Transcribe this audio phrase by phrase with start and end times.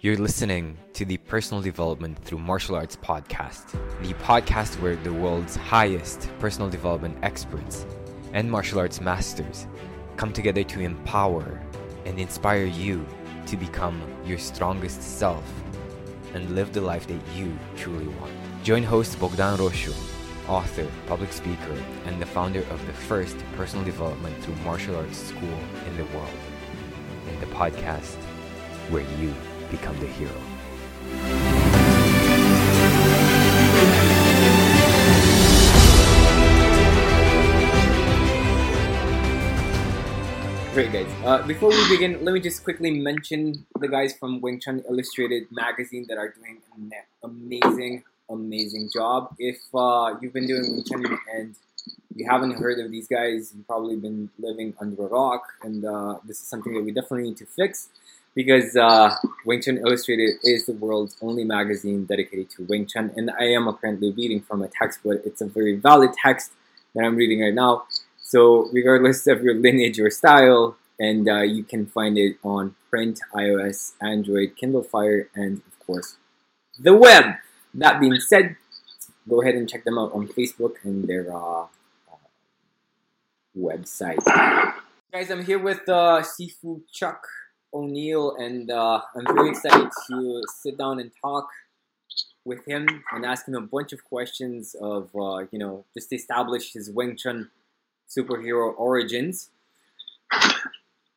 [0.00, 5.56] You're listening to the Personal Development Through Martial Arts podcast, the podcast where the world's
[5.56, 7.84] highest personal development experts
[8.32, 9.66] and martial arts masters
[10.16, 11.60] come together to empower
[12.06, 13.04] and inspire you
[13.46, 15.42] to become your strongest self
[16.32, 18.32] and live the life that you truly want.
[18.62, 19.92] Join host Bogdan Rosu,
[20.48, 25.58] author, public speaker, and the founder of the first personal development through martial arts school
[25.88, 26.38] in the world,
[27.32, 28.14] in the podcast
[28.90, 29.34] where you
[29.70, 30.32] become the hero.
[40.74, 41.06] Great guys.
[41.24, 45.48] Uh, before we begin, let me just quickly mention the guys from Wing Chun Illustrated
[45.50, 46.92] magazine that are doing an
[47.24, 49.34] amazing, amazing job.
[49.38, 51.56] If uh, you've been doing Wing Chun and
[52.14, 56.18] you haven't heard of these guys, you've probably been living under a rock, and uh,
[56.24, 57.88] this is something that we definitely need to fix
[58.38, 59.12] because uh,
[59.44, 63.66] Wing Chun Illustrated is the world's only magazine dedicated to Wing Chun, and I am
[63.72, 66.52] currently reading from a text, but it's a very valid text
[66.94, 67.86] that I'm reading right now.
[68.22, 73.18] So, regardless of your lineage or style, and uh, you can find it on print,
[73.34, 76.16] iOS, Android, Kindle Fire, and of course,
[76.78, 77.24] the web.
[77.74, 78.54] That being said,
[79.28, 82.28] go ahead and check them out on Facebook and their uh, uh,
[83.58, 84.24] website.
[85.12, 86.22] Guys, I'm here with uh,
[86.92, 87.26] Chuck
[87.72, 91.48] O'Neill, and uh, I'm very excited to sit down and talk
[92.44, 96.72] with him and ask him a bunch of questions of, uh, you know, just establish
[96.72, 97.50] his Wing Chun
[98.08, 99.50] superhero origins.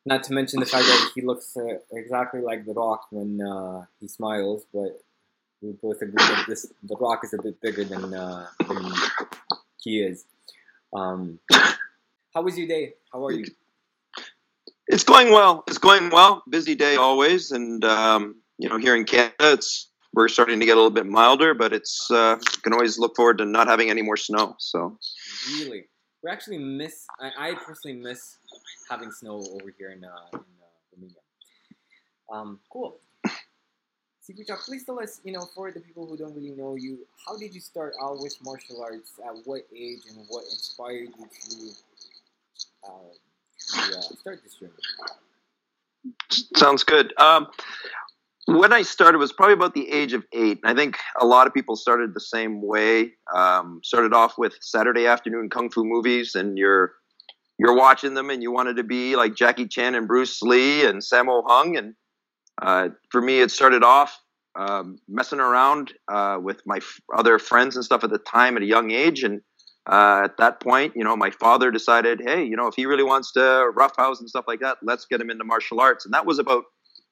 [0.04, 3.86] Not to mention the fact that he looks uh, exactly like The Rock when uh,
[4.00, 5.00] he smiles, but
[5.62, 8.92] we both agree that this The Rock is a bit bigger than, uh, than
[9.80, 10.24] he is.
[10.92, 11.38] Um,
[12.34, 12.94] how was your day?
[13.12, 13.46] How are you?
[14.92, 15.64] It's going well.
[15.68, 16.42] It's going well.
[16.50, 20.72] Busy day always, and um, you know, here in Canada, it's we're starting to get
[20.72, 24.02] a little bit milder, but it's uh, can always look forward to not having any
[24.02, 24.54] more snow.
[24.58, 24.98] So
[25.54, 25.84] really,
[26.22, 27.06] we actually miss.
[27.18, 28.36] I, I personally miss
[28.90, 30.38] having snow over here in uh,
[30.98, 31.08] in
[32.30, 32.34] uh.
[32.34, 32.98] Um, cool.
[34.46, 37.36] Chuck, please tell us, you know, for the people who don't really know you, how
[37.36, 39.12] did you start out with martial arts?
[39.24, 41.70] At what age and what inspired you to,
[42.86, 43.12] uh,
[46.56, 47.12] Sounds good.
[47.18, 47.46] Um,
[48.46, 50.58] when I started was probably about the age of eight.
[50.64, 53.12] I think a lot of people started the same way.
[53.34, 56.92] Um, started off with Saturday afternoon kung fu movies, and you're
[57.58, 61.00] you're watching them, and you wanted to be like Jackie Chan and Bruce Lee and
[61.00, 61.76] Sammo Hung.
[61.76, 61.94] And
[62.60, 64.18] uh, for me, it started off
[64.56, 68.62] um, messing around uh, with my f- other friends and stuff at the time at
[68.62, 69.40] a young age, and
[69.90, 73.02] uh, at that point, you know, my father decided, hey, you know, if he really
[73.02, 76.04] wants to roughhouse and stuff like that, let's get him into martial arts.
[76.04, 76.64] And that was about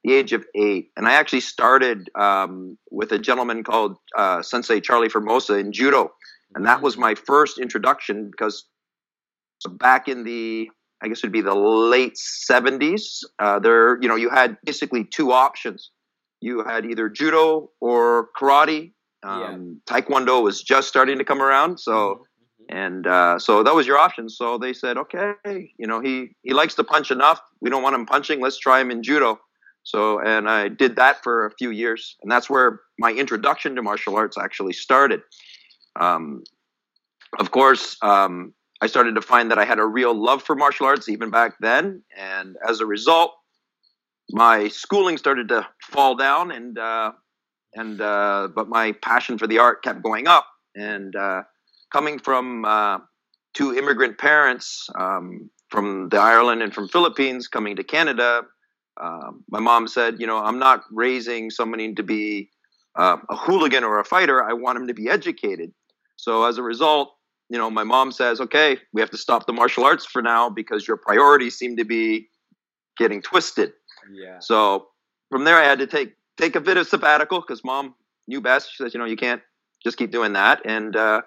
[0.05, 0.91] the age of eight.
[0.97, 6.13] And I actually started um, with a gentleman called uh, Sensei Charlie Formosa in judo.
[6.55, 8.67] And that was my first introduction because
[9.69, 10.69] back in the,
[11.03, 15.33] I guess it'd be the late 70s, uh, there, you know, you had basically two
[15.33, 15.91] options.
[16.41, 18.93] You had either judo or karate.
[19.23, 20.01] Um, yeah.
[20.01, 21.81] Taekwondo was just starting to come around.
[21.81, 22.23] So, mm-hmm
[22.69, 24.29] and uh, so that was your option.
[24.29, 25.35] So they said, okay,
[25.79, 27.41] you know, he he likes to punch enough.
[27.61, 28.41] We don't want him punching.
[28.41, 29.41] Let's try him in judo.
[29.83, 33.83] So and I did that for a few years, and that's where my introduction to
[33.83, 35.23] martial arts actually started.
[35.99, 36.45] Um,
[37.39, 40.87] of course, um, I started to find that I had a real love for martial
[40.87, 43.33] arts even back then, and as a result,
[44.31, 47.13] my schooling started to fall down, and uh,
[47.75, 51.43] and uh, but my passion for the art kept going up, and uh,
[51.91, 52.99] coming from uh,
[53.55, 58.43] two immigrant parents um, from the Ireland and from Philippines coming to Canada,
[59.01, 62.51] uh, my mom said, you know, I'm not raising somebody to be
[62.97, 64.43] uh, a hooligan or a fighter.
[64.43, 65.73] I want him to be educated.
[66.17, 67.15] So as a result,
[67.49, 70.51] you know, my mom says, okay, we have to stop the martial arts for now
[70.51, 72.29] because your priorities seem to be
[72.97, 73.73] getting twisted.
[74.13, 74.39] Yeah.
[74.41, 74.89] So
[75.31, 77.95] from there, I had to take take a bit of sabbatical because mom
[78.29, 78.71] knew best.
[78.71, 79.43] She says, you know, you can't
[79.83, 80.63] just keep doing that.
[80.65, 81.23] And uh,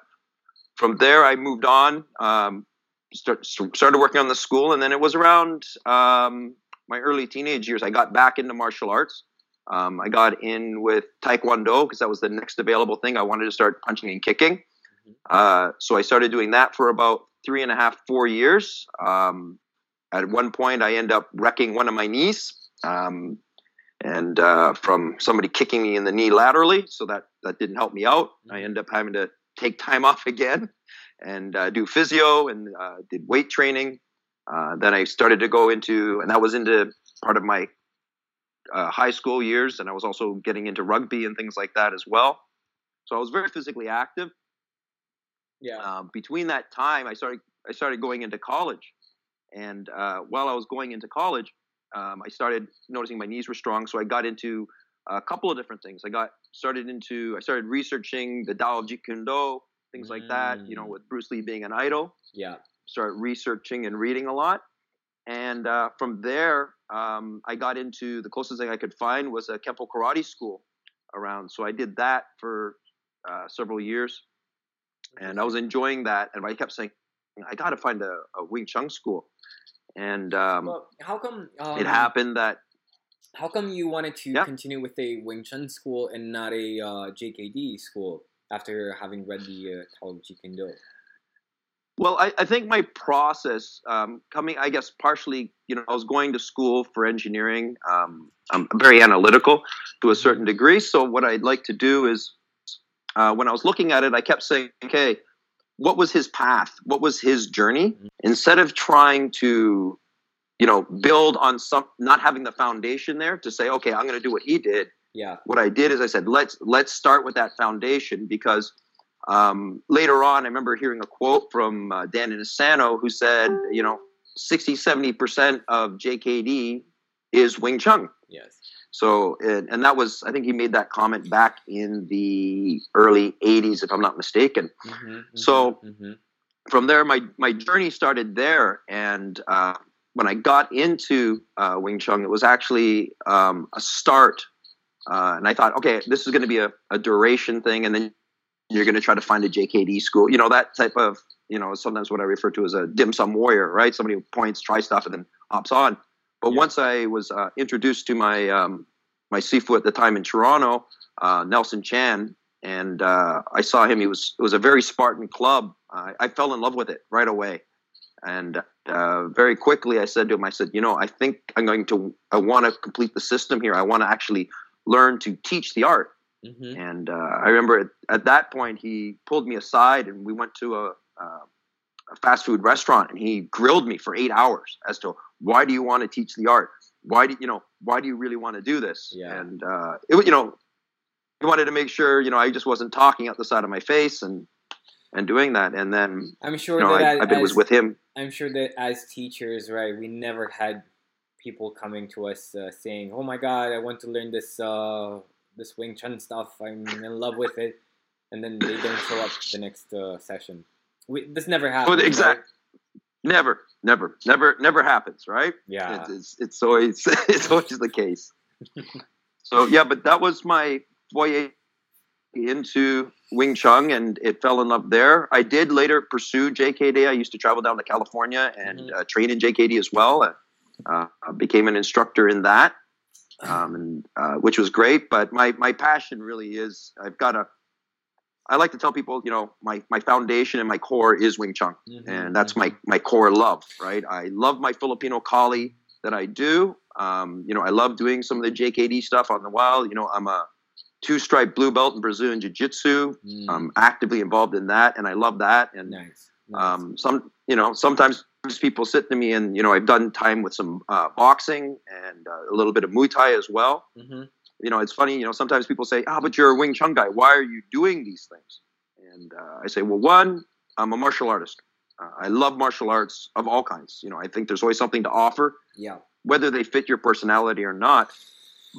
[0.75, 2.65] from there, I moved on, um,
[3.13, 6.55] start, started working on the school, and then it was around um,
[6.87, 7.83] my early teenage years.
[7.83, 9.23] I got back into martial arts.
[9.71, 13.15] Um, I got in with Taekwondo because that was the next available thing.
[13.15, 14.57] I wanted to start punching and kicking.
[14.57, 15.11] Mm-hmm.
[15.29, 18.85] Uh, so I started doing that for about three and a half, four years.
[19.05, 19.59] Um,
[20.13, 22.53] at one point, I end up wrecking one of my knees,
[22.83, 23.37] um,
[24.03, 26.85] and uh, from somebody kicking me in the knee laterally.
[26.87, 28.31] So that that didn't help me out.
[28.49, 28.65] I mm-hmm.
[28.65, 30.69] end up having to take time off again
[31.23, 33.99] and uh, do physio and uh, did weight training.
[34.51, 36.91] Uh, then I started to go into, and that was into
[37.23, 37.67] part of my
[38.73, 41.93] uh, high school years, and I was also getting into rugby and things like that
[41.93, 42.39] as well.
[43.05, 44.29] So I was very physically active.
[45.61, 45.77] Yeah.
[45.77, 48.91] Um, between that time, I started I started going into college,
[49.55, 51.53] and uh, while I was going into college,
[51.95, 53.87] um, I started noticing my knees were strong.
[53.87, 54.67] So I got into
[55.07, 56.01] a couple of different things.
[56.05, 59.59] I got started into I started researching the Tao of Jeet Kune Do,
[59.91, 60.59] things like that.
[60.67, 60.89] You know, Mm.
[60.89, 62.57] with Bruce Lee being an idol, Yeah.
[62.85, 64.61] started researching and reading a lot.
[65.25, 69.47] And uh, from there, um, I got into the closest thing I could find was
[69.49, 70.63] a Kempo karate school
[71.15, 71.49] around.
[71.49, 72.75] So I did that for
[73.29, 74.23] uh, several years,
[75.21, 76.29] and I was enjoying that.
[76.33, 76.91] And I kept saying,
[77.49, 79.27] I got to find a, a Wing Chun school.
[79.95, 82.57] And um, Well, how come um, it happened that
[83.35, 84.45] How come you wanted to Yeah.
[84.45, 89.41] continue with a Wing Chun school and not a uh, JKD school after having read
[89.41, 90.71] the uh, Tao Jeet Kune Do?
[91.97, 96.03] Well, I, I think my process um, coming, I guess, partially, you know, I was
[96.05, 97.75] going to school for engineering.
[97.89, 99.63] Um, I'm very analytical
[100.01, 100.79] to a certain degree.
[100.79, 102.33] So, what I'd like to do is,
[103.15, 105.17] uh, when I was looking at it, I kept saying, okay,
[105.77, 106.73] what was his path?
[106.83, 107.95] What was his journey?
[108.23, 109.99] Instead of trying to,
[110.59, 114.19] you know, build on some, not having the foundation there to say, okay, I'm going
[114.19, 115.37] to do what he did Yeah.
[115.45, 118.71] what I did is I said, let's let's start with that foundation because
[119.27, 123.81] um, later on, I remember hearing a quote from uh, Dan Inosanto who said, you
[123.81, 123.99] know,
[124.35, 126.83] 60, 70% of JKD
[127.31, 128.09] is Wing Chun.
[128.27, 128.59] Yes.
[128.91, 133.33] So, and, and that was, I think he made that comment back in the early
[133.43, 134.69] 80s, if I'm not mistaken.
[134.85, 136.13] Mm-hmm, So- hmm
[136.69, 138.81] From there, my, my journey started there.
[138.89, 139.75] And uh,
[140.13, 144.43] when I got into uh, Wing Chun, it was actually um, a start.
[145.09, 147.85] Uh, and I thought, okay, this is going to be a, a duration thing.
[147.85, 148.13] And then
[148.69, 151.17] you're going to try to find a JKD school, you know, that type of,
[151.49, 153.93] you know, sometimes what I refer to as a dim sum warrior, right?
[153.93, 155.97] Somebody who points, tries stuff, and then hops on.
[156.41, 156.57] But Yeah.
[156.57, 158.85] once I was uh, introduced to my um,
[159.31, 160.85] my Sifu at the time in Toronto,
[161.21, 163.99] uh, Nelson Chan, and uh, I saw him.
[163.99, 165.73] He was it was a very Spartan club.
[165.95, 167.61] I fell in love with it right away,
[168.25, 171.65] and uh, very quickly I said to him, I said, you know, I think I'm
[171.65, 173.73] going to I want to complete the system here.
[173.73, 174.49] I want to actually
[174.85, 176.11] learn to teach the art.
[176.45, 180.33] hmm And uh, I remember at, at that point he pulled me aside and we
[180.33, 180.85] went to a,
[181.17, 181.25] a,
[182.11, 185.73] a fast food restaurant and he grilled me for eight hours as to why do
[185.73, 186.69] you want to teach the art?
[187.03, 187.61] Why do you know?
[187.81, 189.11] Why do you really want to do this?
[189.13, 189.39] Yeah.
[189.39, 190.55] And uh, it you know
[191.39, 193.69] he wanted to make sure you know I just wasn't talking out the side of
[193.69, 194.47] my face and
[195.13, 195.73] and doing that.
[195.73, 197.95] And then I'm sure you know that I, I as, was with him.
[198.15, 200.83] I'm sure that as teachers, right, we never had
[201.43, 205.19] people coming to us uh, saying, "Oh my God, I want to learn this uh,
[205.57, 206.55] this Wing Chun stuff.
[206.61, 207.79] I'm in love with it,"
[208.31, 210.65] and then they don't show up the next uh, session.
[211.07, 212.01] We, this never happens.
[212.01, 212.49] exact.
[213.25, 215.45] Never, never, never, never happens, right?
[215.45, 215.53] right?
[215.65, 216.01] Yeah.
[216.01, 218.31] It's, it's, it's always it's always the case.
[219.43, 220.81] so yeah, but that was my
[221.13, 221.49] foyer
[222.35, 225.27] into Wing Chun, and it fell in love there.
[225.31, 227.07] I did later pursue JKD.
[227.07, 228.93] I used to travel down to California and Mhm.
[228.95, 230.23] uh, train in JKD as well.
[230.23, 230.33] Uh,
[230.85, 232.75] uh, I became an instructor in that,
[233.41, 235.09] um, and uh, which was great.
[235.09, 237.47] But my my passion really is I've got a.
[238.49, 241.53] I like to tell people, you know, my, my foundation and my core is Wing
[241.53, 246.13] Chun Mhm, and that's my my core love right i love my filipino kali that
[246.13, 249.49] i do um, you know i love doing some of the jkd stuff on the
[249.49, 250.45] wild you know i'm a
[251.03, 255.13] two stripe blue belt in brazilian jiu-jitsu Mm, i'm actively involved in that and i
[255.13, 256.31] love that and nice.
[256.49, 256.61] nice.
[256.63, 258.23] um, some you know sometimes
[258.59, 262.27] people sit to me and you know i've done time with some uh, boxing and
[262.27, 264.29] uh, a little bit of muay thai as well Mhm.
[264.65, 266.93] you know, it's funny, you know, sometimes people say, ah, but you're a Wing Chun
[266.99, 267.07] guy.
[267.19, 268.51] Why are you doing these things?
[269.13, 270.29] And uh, I say, well, one,
[270.77, 271.57] I'm a martial artist.
[272.01, 273.99] Uh, I love martial arts of all kinds.
[274.03, 275.97] You know, I think there's always something to offer, Yeah.
[276.31, 278.05] whether they fit your personality or not.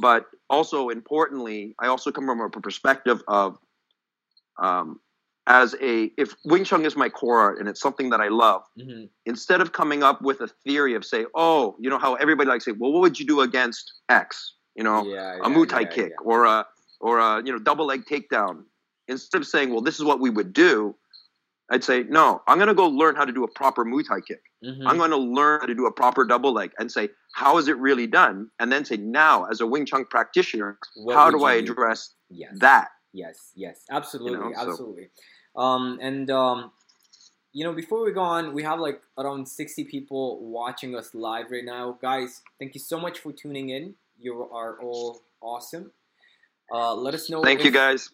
[0.00, 3.58] But also importantly, I also come from a perspective of,
[4.60, 5.00] um,
[5.46, 8.62] as a, if Wing Chun is my core art and it's something that I love,
[8.80, 12.48] hmm instead of coming up with a theory of say, oh, you know how everybody
[12.48, 14.54] likes to say, well, what would you do against X?
[14.74, 16.24] You know, yeah, a yeah, Muay Thai yeah, kick yeah.
[16.24, 16.66] or a
[17.00, 18.64] or a you know double leg takedown.
[19.06, 20.96] Instead of saying, "Well, this is what we would do,"
[21.70, 24.20] I'd say, "No, I'm going to go learn how to do a proper Muay Thai
[24.20, 24.42] kick.
[24.62, 24.86] Mhm.
[24.86, 27.68] I'm going to learn how to do a proper double leg and say, how is
[27.68, 28.50] it really done?
[28.58, 32.14] And then say, now as a Wing Chun practitioner, What how do I you address
[32.30, 32.58] Yes.
[32.60, 32.88] that?
[33.12, 35.10] Yes, yes, absolutely, so- absolutely.
[35.56, 36.72] Um, and um,
[37.52, 41.50] you know, before we go on, we have like around sixty people watching us live
[41.50, 42.42] right now, guys.
[42.58, 43.94] Thank you so much for tuning in.
[44.18, 45.92] You are all awesome.
[46.72, 47.42] Uh, let us know.
[47.42, 48.10] Thank you, guys.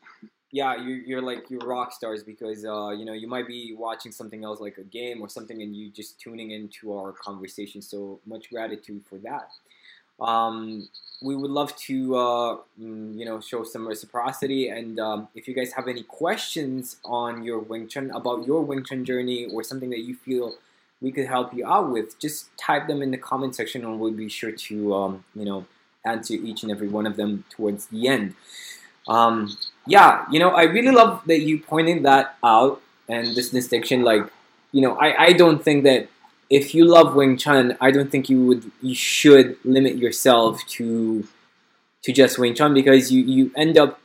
[0.52, 4.10] Yeah, you, you're like you're rock stars because uh, you know you might be watching
[4.10, 7.80] something else like a game or something, and you just tuning into our conversation.
[7.80, 9.50] So much gratitude for that.
[10.20, 10.88] Um,
[11.22, 14.68] we would love to, uh, mm, you know, show some reciprocity.
[14.68, 18.84] And um, if you guys have any questions on your Wing Chun, about your Wing
[18.84, 20.54] Chun journey, or something that you feel
[21.00, 24.12] we could help you out with, just type them in the comment section, and we'll
[24.12, 25.66] be sure to, um, you know,
[26.04, 28.34] answer each and every one of them towards the end.
[29.08, 29.56] Um,
[29.86, 34.02] yeah, you know, I really love that you pointed that out and this distinction.
[34.02, 34.22] Like,
[34.72, 36.08] you know, I, I don't think that
[36.48, 41.26] if you love Wing Chun, I don't think you would you should limit yourself to
[42.02, 44.00] to just Wing Chun because you, you end up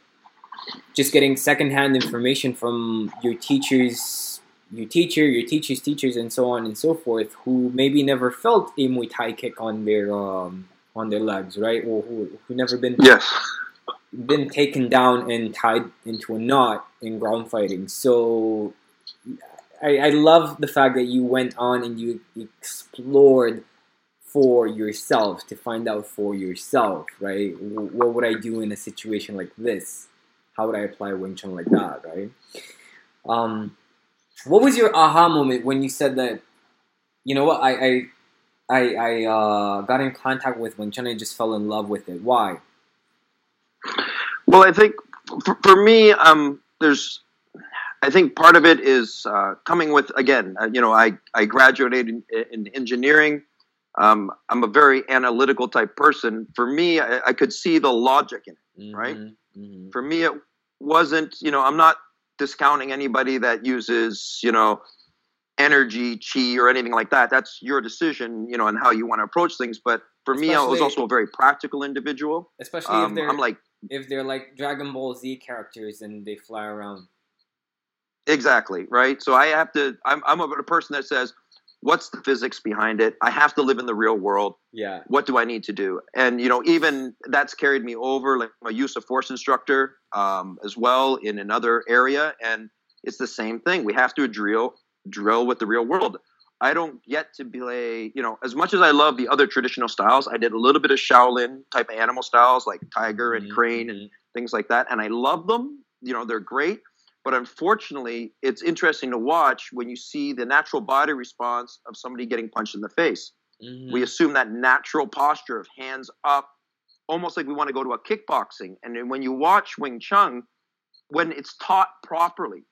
[0.93, 4.39] just getting secondhand information from your teachers,
[4.71, 8.71] your teacher, your teacher's teachers, and so on and so forth, who maybe never felt
[8.77, 11.83] a Muay Thai kick on their um, on their legs, right?
[11.85, 13.31] Or who who never been Yes.
[14.15, 17.87] Been taken down and tied into a knot in ground fighting.
[17.87, 18.73] So
[19.81, 23.63] I, I love the fact that you went on and you explored
[24.21, 27.55] for yourself to find out for yourself, right?
[27.61, 30.07] What would I do in a situation like this?
[30.57, 32.31] How would I apply Wing Chun like that, right?
[33.27, 33.77] Um,
[34.45, 36.41] what was your aha moment when you said that?
[37.23, 37.61] You know what?
[37.61, 38.05] I I
[38.69, 42.09] I, I uh, got in contact with Wing Chun and just fell in love with
[42.09, 42.21] it.
[42.21, 42.59] Why?
[44.55, 44.95] Well, I think
[45.43, 47.19] for, for me, um, there's,
[48.01, 50.55] I think part of it is uh, coming with again.
[50.61, 53.41] Uh, you know, I I graduated in, in engineering.
[53.97, 56.47] Um, I'm a very analytical type person.
[56.55, 58.95] For me, I, I could see the logic in it.
[58.95, 59.17] Right.
[59.57, 59.91] Mhm.
[59.91, 60.31] For me, it
[60.79, 61.35] wasn't.
[61.41, 61.97] You know, I'm not
[62.37, 64.81] discounting anybody that uses you know
[65.57, 67.29] energy, chi, or anything like that.
[67.29, 68.47] That's your decision.
[68.47, 69.81] You know, and how you want to approach things.
[69.83, 72.51] But for me, I was also a very practical individual.
[72.61, 73.57] Especially if Um, they're I'm like.
[73.89, 77.07] If they're like Dragon Ball Z characters and they fly around.
[78.27, 79.21] Exactly, right?
[79.21, 81.33] So I have to I'm I'm a person that says
[81.81, 83.15] what's the physics behind it?
[83.21, 84.55] I have to live in the real world.
[84.73, 85.01] Yeah.
[85.05, 86.01] What do I need to do?
[86.15, 90.57] And you know, even that's carried me over like a use of force instructor um,
[90.63, 92.69] as well in another area and
[93.03, 93.85] it's the same thing.
[93.85, 94.73] We have to drill
[95.07, 96.17] drill with the real world.
[96.65, 99.45] I don't get to be like, you know, as much as I love the other
[99.45, 103.35] traditional styles, I did a little bit of Shaolin type of animal styles like tiger
[103.35, 104.09] and Mhm, crane and mhm.
[104.33, 104.87] things like that.
[104.89, 105.83] And I love them.
[106.01, 106.81] You know, they're great.
[107.23, 112.25] But unfortunately, it's interesting to watch when you see the natural body response of somebody
[112.25, 113.33] getting punched in the face.
[113.63, 113.91] Mhm.
[113.91, 116.49] We assume that natural posture of hands up,
[117.07, 118.75] almost like we want to go to a kickboxing.
[118.81, 120.41] And then when you watch Wing Chun,
[121.09, 122.63] when it's taught properly,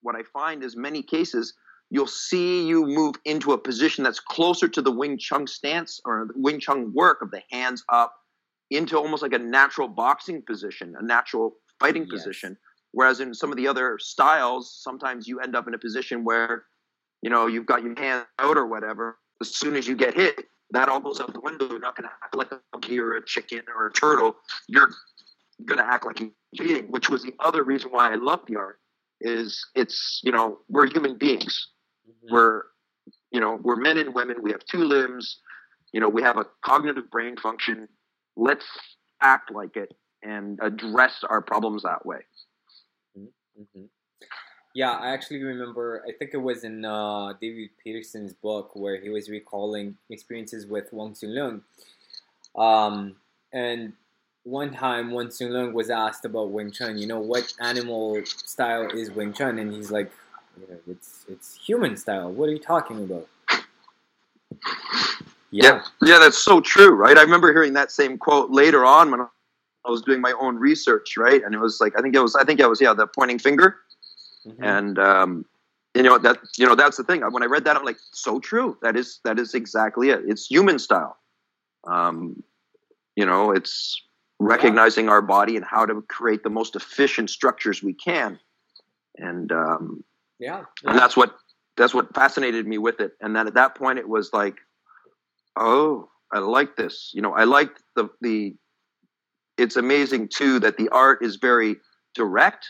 [0.00, 1.52] what I find is many cases
[1.90, 6.28] you'll see you move into a position that's closer to the Wing Chun stance or
[6.32, 8.14] the Wing Chun work of the hands up
[8.70, 12.10] into almost like a natural boxing position, a natural fighting Yes.
[12.10, 12.56] position.
[12.92, 16.66] Whereas in some of the other styles, sometimes you end up in a position where,
[17.22, 19.18] you know, you've got your hand out or whatever.
[19.40, 21.68] As soon as you get hit, that all goes out the window.
[21.68, 24.36] You're not going to act like a monkey or a chicken or a turtle.
[24.68, 24.90] You're
[25.64, 28.56] going to act like a being, which was the other reason why I love the
[28.56, 28.78] art.
[29.20, 31.68] Is it's you know we're human beings.
[32.10, 32.30] Mhm.
[32.30, 32.62] We're
[33.30, 34.42] you know we're men and women.
[34.42, 35.40] We have two limbs.
[35.92, 37.88] You know we have a cognitive brain function.
[38.36, 38.66] Let's
[39.20, 42.20] act like it and address our problems that way.
[43.16, 43.84] hmm
[44.74, 46.04] Yeah, I actually remember.
[46.08, 50.92] I think it was in uh, David Peterson's book where he was recalling experiences with
[50.92, 51.62] Wong Shun Leung.
[52.60, 53.16] Um,
[53.52, 53.92] and
[54.44, 56.98] one time, Wong Shun Leung was asked about Wing Chun.
[56.98, 59.58] You know, what animal style is Wing Chun?
[59.58, 60.12] And he's like,
[60.60, 62.30] you know, "It's it's human style.
[62.30, 63.28] What are you talking about?"
[65.50, 67.18] Yeah, yeah, that's so true, right?
[67.18, 71.16] I remember hearing that same quote later on when I was doing my own research,
[71.16, 71.42] right?
[71.42, 73.38] And it was like I think it was I think it was yeah the pointing
[73.38, 73.76] finger,
[74.46, 74.56] Mhm.
[74.60, 75.44] and um,
[75.94, 77.22] you know that you know that's the thing.
[77.22, 78.78] When I read that, I'm like, so true.
[78.82, 80.22] That is that is exactly it.
[80.26, 81.16] It's human style.
[81.84, 82.42] Um,
[83.16, 84.00] you know, it's
[84.38, 88.38] recognizing our body and how to create the most efficient structures we can,
[89.16, 90.04] and um,
[90.40, 91.36] yeah, and that's what
[91.76, 93.12] that's what fascinated me with it.
[93.20, 94.56] And then at that point it was like
[95.56, 97.10] oh i like this.
[97.14, 98.54] You know i like the the
[99.58, 101.76] it's amazing too that the art is very
[102.14, 102.66] direct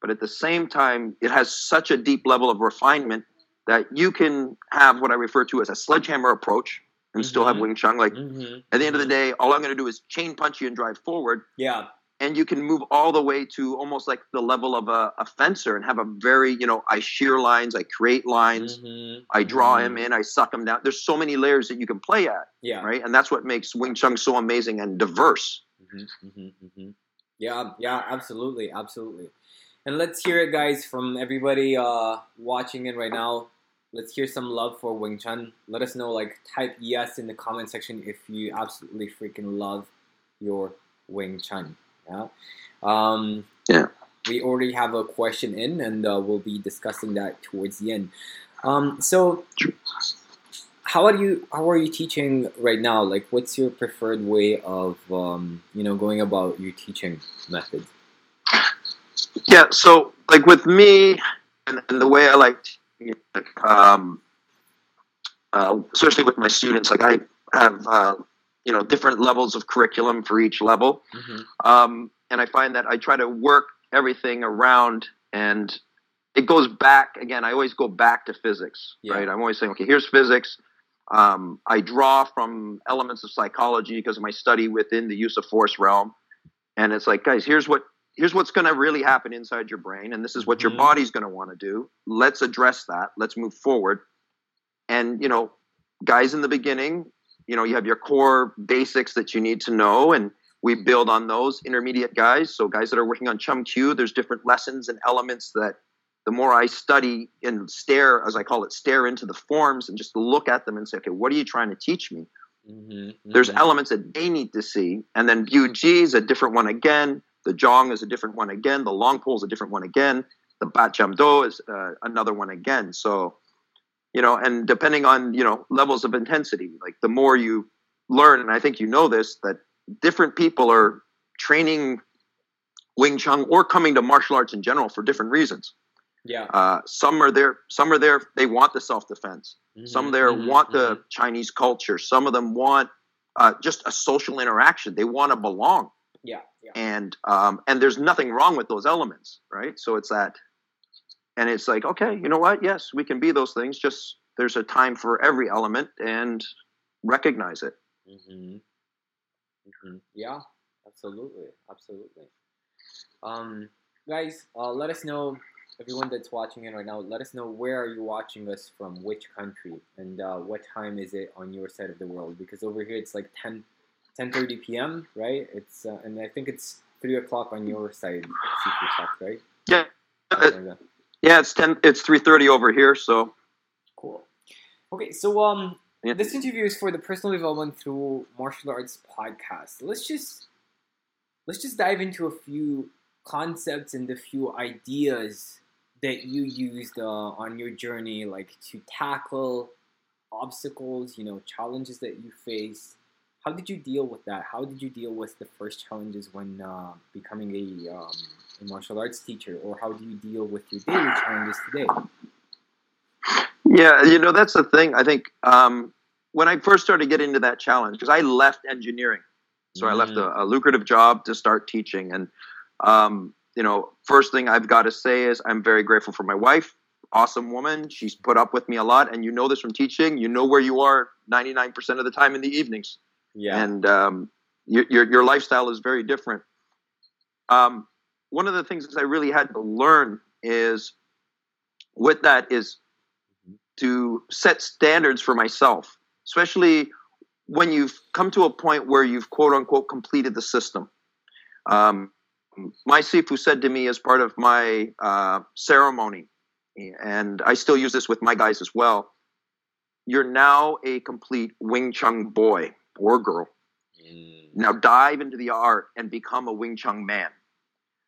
[0.00, 3.24] but at the same time it has such a deep level of refinement
[3.66, 6.80] that you can have what i refer to as a sledgehammer approach
[7.14, 7.60] and still have Mhm.
[7.60, 7.96] wing chun.
[7.96, 10.34] Like hmm at the end of the day all i'm going to do is chain
[10.34, 11.42] punch you and drive forward.
[11.56, 11.86] Yeah,
[12.20, 15.26] and you can move all the way to almost like the level of a, a
[15.26, 19.24] fencer and have a very you know i shear lines i create lines Mhm.
[19.34, 19.86] i draw Mhm.
[19.86, 22.48] him in i suck him down there's so many layers that you can play at
[22.62, 22.82] Yeah.
[22.82, 26.90] right and that's what makes wing chun so amazing and diverse Mm-hmm, mm-hmm, mm-hmm.
[27.38, 29.28] Yeah, yeah, absolutely, absolutely.
[29.84, 33.48] And let's hear it, guys, from everybody uh, watching it right now.
[33.92, 35.52] let's hear some love for Wing Chun.
[35.68, 39.86] Let us know, like, type yes in the comment section if you absolutely freaking love
[40.40, 40.72] your
[41.08, 41.76] Wing Chun.
[42.08, 42.28] Yeah.
[42.82, 43.86] Um, Yeah.
[44.28, 48.10] We already have a question in, and uh, we'll be discussing that towards the end.
[48.64, 49.44] Um, so,
[50.82, 51.46] how are you?
[51.52, 53.02] How are you teaching right now?
[53.02, 57.86] Like, what's your preferred way of, um, you know, going about your teaching method?
[59.46, 61.18] Yeah, so like with me
[61.66, 63.14] and, and the way I like, to,
[63.64, 64.20] um,
[65.52, 67.20] uh, especially with my students, like I
[67.52, 68.14] have uh,
[68.66, 71.42] you know different levels of curriculum for each level, Mm-hmm.
[71.70, 75.74] um, and I find that I try to work everything around, and
[76.34, 77.44] it goes back again.
[77.44, 79.14] I always go back to physics, Yeah.
[79.14, 79.28] right?
[79.28, 80.58] I'm always saying, okay, here's physics.
[81.12, 85.44] Um, I draw from elements of psychology because of my study within the use of
[85.46, 86.12] force realm,
[86.76, 87.82] and it's like, guys, here's what
[88.16, 90.62] here's what's going to really happen inside your brain, and this is what Mhm.
[90.64, 91.88] your body's going to want to do.
[92.06, 93.10] Let's address that.
[93.16, 94.00] Let's move forward.
[94.88, 95.52] And you know,
[96.04, 97.04] guys, in the beginning,
[97.46, 100.30] you know, you have your core basics that you need to know, and
[100.62, 101.60] we build on those.
[101.64, 105.52] Intermediate guys, so guys that are working on Chum Kiu, there's different lessons and elements
[105.54, 105.74] that
[106.24, 109.96] the more I study and stare, as I call it, stare into the forms and
[109.96, 112.26] just look at them and say, okay, what are you trying to teach me?
[112.68, 113.10] Mm-hmm.
[113.32, 116.66] There's elements that they need to see, and then Biu Gee is a different one
[116.66, 117.22] again.
[117.44, 118.82] The Jong is a different one again.
[118.82, 120.24] The Long Pole is a different one again.
[120.58, 122.92] The Bat Jam Do is uh, another one again.
[122.92, 123.36] So,
[124.16, 127.70] you know, and depending on you know levels of intensity, like the more you
[128.08, 129.58] learn, and I think you know this, that
[130.00, 131.02] different people are
[131.38, 132.00] training
[132.96, 135.74] Wing Chun or coming to martial arts in general for different reasons.
[136.24, 136.44] Yeah.
[136.44, 137.58] Uh, some are there.
[137.68, 138.22] Some are there.
[138.36, 139.56] They want the self defense.
[139.84, 141.00] Some there mhm, want the mhm.
[141.10, 141.98] Chinese culture.
[141.98, 142.88] Some of them want
[143.38, 144.94] uh, just a social interaction.
[144.94, 145.90] They want to belong,
[146.24, 146.40] Yeah.
[146.62, 146.70] Yeah.
[146.74, 149.78] and um, and there's nothing wrong with those elements, right?
[149.78, 150.36] So it's that,
[151.36, 152.62] and it's like, okay, you know what?
[152.62, 153.78] Yes, we can be those things.
[153.78, 156.44] Just there's a time for every element, and
[157.02, 157.74] recognize it.
[158.08, 158.56] Mm-hmm.
[159.68, 159.96] Mm-hmm.
[160.14, 160.38] Yeah,
[160.86, 162.24] absolutely, absolutely.
[163.22, 163.68] Um,
[164.08, 165.36] guys, uh, let us know
[165.80, 167.00] everyone that's watching it right now.
[167.00, 170.98] Let us know where are you watching us from, which country, and uh, what time
[170.98, 172.38] is it on your side of the world?
[172.38, 173.64] Because over here it's like 10,
[174.18, 175.08] 10.30 p.m.
[175.14, 175.48] Right?
[175.52, 178.26] It's uh, and I think it's three o'clock on your side,
[179.20, 179.40] right?
[179.68, 179.84] Yeah,
[181.22, 181.34] Something like that.
[181.34, 181.40] yeah.
[181.40, 181.76] It's ten.
[181.84, 182.94] It's three thirty over here.
[182.94, 183.34] So
[183.96, 184.22] Cool.
[184.92, 186.14] Okay, so um, Yeah.
[186.14, 189.82] this interview is for the personal development through martial arts podcast.
[189.82, 190.46] Let's just
[191.46, 192.90] let's just dive into a few
[193.24, 195.60] concepts and a few ideas
[196.02, 199.70] that you used uh, on your journey, like to tackle
[200.30, 202.96] obstacles, you know, challenges that you face.
[203.46, 204.44] How did you deal with that?
[204.50, 208.10] How did you deal with the first challenges when uh, becoming a, um,
[208.60, 211.86] a martial arts teacher, or how do you deal with your daily challenges today?
[213.64, 214.96] Yeah, you know that's the thing.
[214.96, 215.94] I think um,
[216.32, 219.20] when I first started getting into that challenge, because I left engineering,
[219.76, 222.26] so I left a, a lucrative job to start teaching, and
[222.82, 226.34] um, you know, first thing I've got to say is I'm very grateful for my
[226.34, 226.74] wife.
[227.12, 227.90] Awesome woman.
[227.90, 230.18] She's put up with me a lot, and you know this from teaching.
[230.18, 232.98] You know where you are 99% of the time in the evenings
[233.36, 233.62] Yeah.
[233.62, 234.30] and um,
[234.66, 236.42] your, your your lifestyle is very different.
[237.48, 237.86] Um,
[238.30, 240.94] one of the things that I really had to learn is
[241.94, 242.78] with that is
[243.78, 246.88] to set standards for myself, especially
[247.46, 250.90] when you've come to a point where you've quote unquote completed the system.
[251.70, 252.10] Um,
[252.86, 256.28] my sifu said to me as part of my uh, ceremony,
[257.04, 259.12] and I still use this with my guys as well.
[260.06, 263.48] You're now a complete Wing Chun boy or girl.
[264.04, 264.48] Mm.
[264.54, 267.28] Now dive into the art and become a Wing Chun man.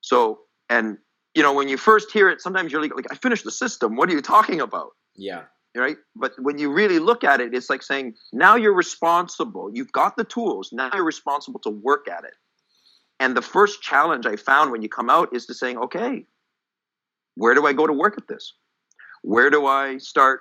[0.00, 0.98] So, and
[1.34, 3.96] you know, when you first hear it, sometimes you're like, like, I finished the system.
[3.96, 4.90] What are you talking about?
[5.16, 5.42] Yeah.
[5.76, 5.96] Right?
[6.16, 9.70] But when you really look at it, it's like saying, now you're responsible.
[9.72, 10.70] You've got the tools.
[10.72, 12.34] Now you're responsible to work at it.
[13.20, 16.24] And the first challenge I found when you come out is to saying, okay,
[17.36, 18.54] where do I go to work at this?
[19.22, 20.40] Where do I start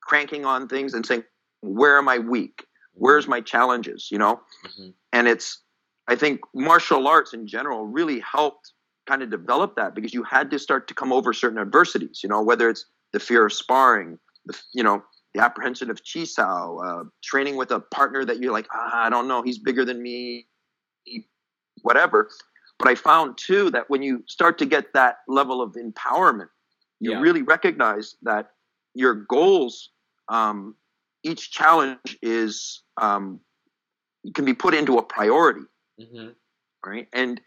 [0.00, 1.24] cranking on things and saying,
[1.60, 2.64] where am I weak?
[2.94, 4.08] Where's my challenges?
[4.10, 4.40] You know?
[4.64, 4.94] Mhm.
[5.12, 5.62] and it's
[6.08, 8.72] i think martial arts in general really helped
[9.06, 12.28] kind of develop that because you had to start to come over certain adversities you
[12.28, 15.02] know whether it's the fear of sparring the you know
[15.34, 19.08] the apprehension of chi sao uh, training with a partner that you're like ah, i
[19.10, 20.46] don't know he's bigger than me
[21.82, 22.28] whatever
[22.78, 26.48] but i found too that when you start to get that level of empowerment
[27.00, 27.20] you Yeah.
[27.20, 28.50] really recognize that
[28.94, 29.90] your goals
[30.28, 30.74] um,
[31.24, 33.40] each challenge is um,
[34.34, 35.62] can be put into a priority
[36.00, 36.30] Mm-hmm.
[36.84, 37.40] right and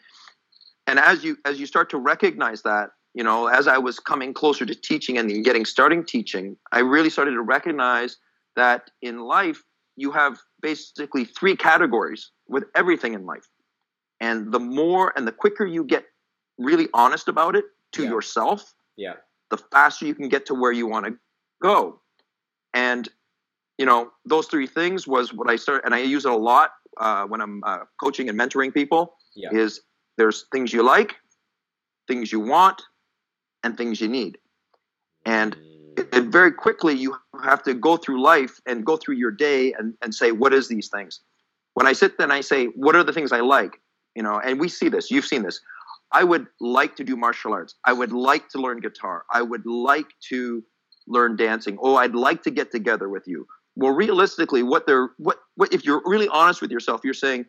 [0.87, 4.31] and as you as you start to recognize that you know, as I was coming
[4.31, 8.17] closer to teaching and getting starting teaching, I really started to recognize
[8.55, 9.63] that in life
[9.95, 13.47] you have basically three categories with everything in life.
[14.19, 16.05] And the more and the quicker you get
[16.59, 18.09] really honest about it to Yeah.
[18.09, 19.15] yourself, Yeah.
[19.49, 21.17] the faster you can get to where you want to
[21.59, 21.99] go.
[22.75, 23.09] And
[23.77, 26.71] you know, those three things was what I started, and I use it a lot
[26.99, 29.15] uh, when I'm uh, coaching and mentoring people.
[29.35, 29.49] Yeah.
[29.51, 29.81] Is
[30.17, 31.15] there's things you like,
[32.07, 32.81] things you want,
[33.63, 34.37] and things you need.
[35.25, 35.55] And
[35.97, 36.07] Mm.
[36.15, 39.95] and very quickly you have to go through life and go through your day and,
[40.01, 41.21] and say what is these things
[41.73, 43.81] when i sit there and i say what are the things i like
[44.15, 45.59] you know and we see this you've seen this
[46.11, 49.65] i would like to do martial arts i would like to learn guitar i would
[49.65, 50.63] like to
[51.07, 55.37] learn dancing oh i'd like to get together with you well realistically what they're what,
[55.55, 57.45] what if you're really honest with yourself you're saying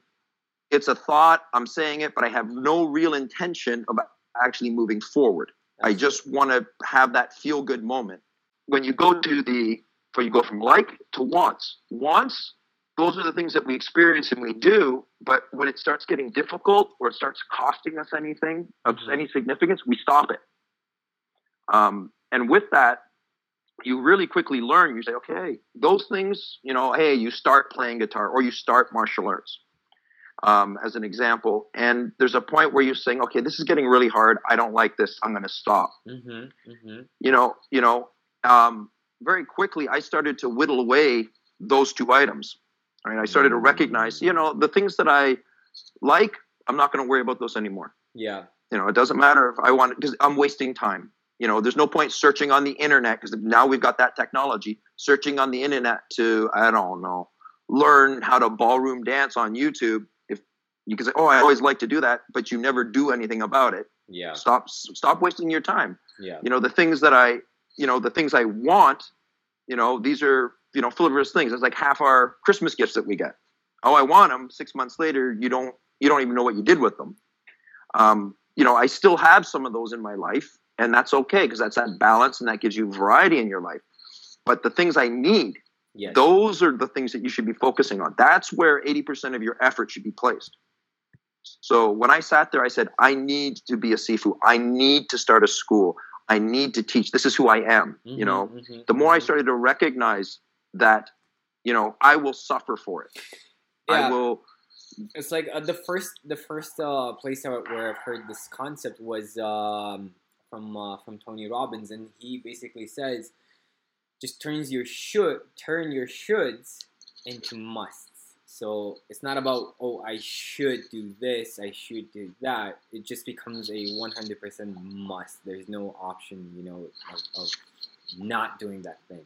[0.71, 3.99] it's a thought i'm saying it but i have no real intention of
[4.43, 5.51] actually moving forward
[5.83, 8.21] I just want to have that feel good moment.
[8.67, 9.81] When you go to the,
[10.15, 12.55] when you go from like to wants, wants,
[12.97, 15.05] those are the things that we experience and we do.
[15.21, 19.13] But when it starts getting difficult or it starts costing us anything of Mhm.
[19.13, 20.41] any significance, we stop it.
[21.73, 23.05] Um, and with that,
[23.85, 24.97] you really quickly learn.
[24.97, 28.93] You say, okay, those things, you know, hey, you start playing guitar or you start
[28.93, 29.61] martial arts
[30.43, 31.69] um, as an example.
[31.75, 34.39] And there's a point where you're saying, okay, this is getting really hard.
[34.49, 35.19] I don't like this.
[35.23, 35.91] I'm going to stop.
[36.09, 36.71] Mm-hmm.
[36.71, 37.01] Mm-hmm.
[37.21, 38.09] You know, you know,
[38.45, 38.91] um,
[39.23, 41.27] very quickly I started to whittle away
[41.61, 42.57] those two items.
[43.05, 45.37] I mean, I started to recognize, you know, the things that I
[46.03, 46.37] like,
[46.67, 47.95] I'm not going to worry about those anymore.
[48.15, 48.45] Yeah.
[48.71, 51.11] You know, it doesn't matter if I want because I'm wasting time.
[51.39, 54.81] You know, there's no point searching on the internet because now we've got that technology.
[54.97, 57.31] Searching on the internet to I don't know,
[57.69, 60.07] learn how to ballroom dance on YouTube.
[60.29, 60.41] If
[60.87, 63.43] you can say, "Oh, I always like to do that," but you never do anything
[63.43, 63.87] about it.
[64.09, 64.33] Yeah.
[64.33, 65.99] Stop, stop wasting your time.
[66.19, 66.39] Yeah.
[66.43, 67.39] You know, the things that I,
[67.77, 69.05] you know, the things I want.
[69.69, 71.53] You know, these are you know frivolous things.
[71.53, 73.35] It's like half our Christmas gifts that we get.
[73.85, 74.51] Oh, I want them.
[74.51, 77.17] Six months later, you don't you don't even know what you did with them.
[77.95, 81.43] Um, you know, I still have some of those in my life, and that's okay
[81.45, 83.81] because that's that balance and that gives you variety in your life.
[84.47, 85.57] But the things I need,
[85.95, 86.15] Yes.
[86.15, 88.15] those are the things that you should be focusing on.
[88.17, 90.57] That's where 80% of your effort should be placed.
[91.61, 94.37] So when I sat there, I said, I need to be a Sifu.
[94.45, 95.97] I need to start a school.
[96.29, 97.11] I need to teach.
[97.11, 97.99] This is who I am.
[98.05, 99.23] You Mhm, know, mhm, the more I mhm.
[99.23, 100.39] started to recognize
[100.75, 101.11] that,
[101.65, 103.11] you know, I will suffer for it.
[103.89, 104.07] Yeah.
[104.07, 104.45] I will.
[105.15, 109.37] It's like uh, the first the first uh, place where I've heard this concept was
[109.39, 110.15] um,
[110.51, 113.33] from uh, from Tony Robbins, and he basically says,
[114.21, 116.85] just turns your should turn your shoulds
[117.27, 118.35] into musts.
[118.47, 122.79] So it's not about oh I should do this, I should do that.
[122.93, 125.45] It just becomes a one hundred percent must.
[125.45, 127.49] There's no option, you know, of, of
[128.19, 129.25] not doing that thing.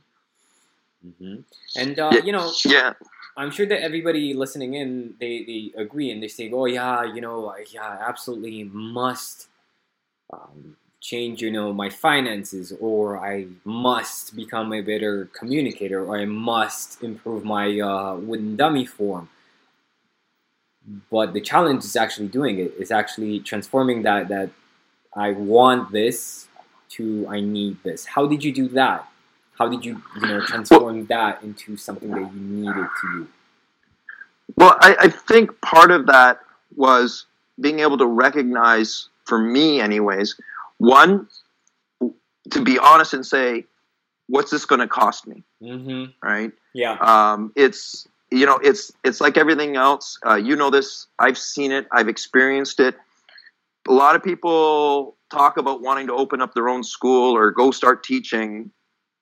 [1.19, 1.37] hmm
[1.77, 2.93] And uh, you know, Yeah.
[3.37, 7.23] I'm sure that everybody listening in, they, they agree and they say, oh, yeah, you
[7.23, 9.49] know, I- yeah, absolutely must
[10.31, 16.25] um, change, you know, my finances, or I must become a better communicator, or I
[16.25, 19.29] must improve my uh, wooden dummy form.
[21.11, 22.73] But the challenge is actually doing it.
[22.79, 24.51] It's actually transforming that, that
[25.15, 26.47] I want this
[26.91, 28.07] to I need this.
[28.07, 29.09] How did you do that?
[29.59, 33.29] How did you, you know, transform that into something that you needed to do?
[34.57, 36.41] Well, I, I think part of that
[36.77, 37.27] was
[37.61, 40.37] being able to recognize, for me, anyways,
[40.83, 41.29] one,
[42.51, 43.65] to be honest and say,
[44.27, 45.45] what's this going to cost me?
[45.63, 46.27] Mm-hmm.
[46.27, 46.51] Right?
[46.75, 46.97] Yeah.
[47.01, 50.19] Um, it's you know, it's it's like everything else.
[50.27, 51.07] Uh, you know this.
[51.19, 51.87] I've seen it.
[51.93, 52.97] I've experienced it.
[53.89, 57.71] A lot of people talk about wanting to open up their own school or go
[57.71, 58.73] start teaching.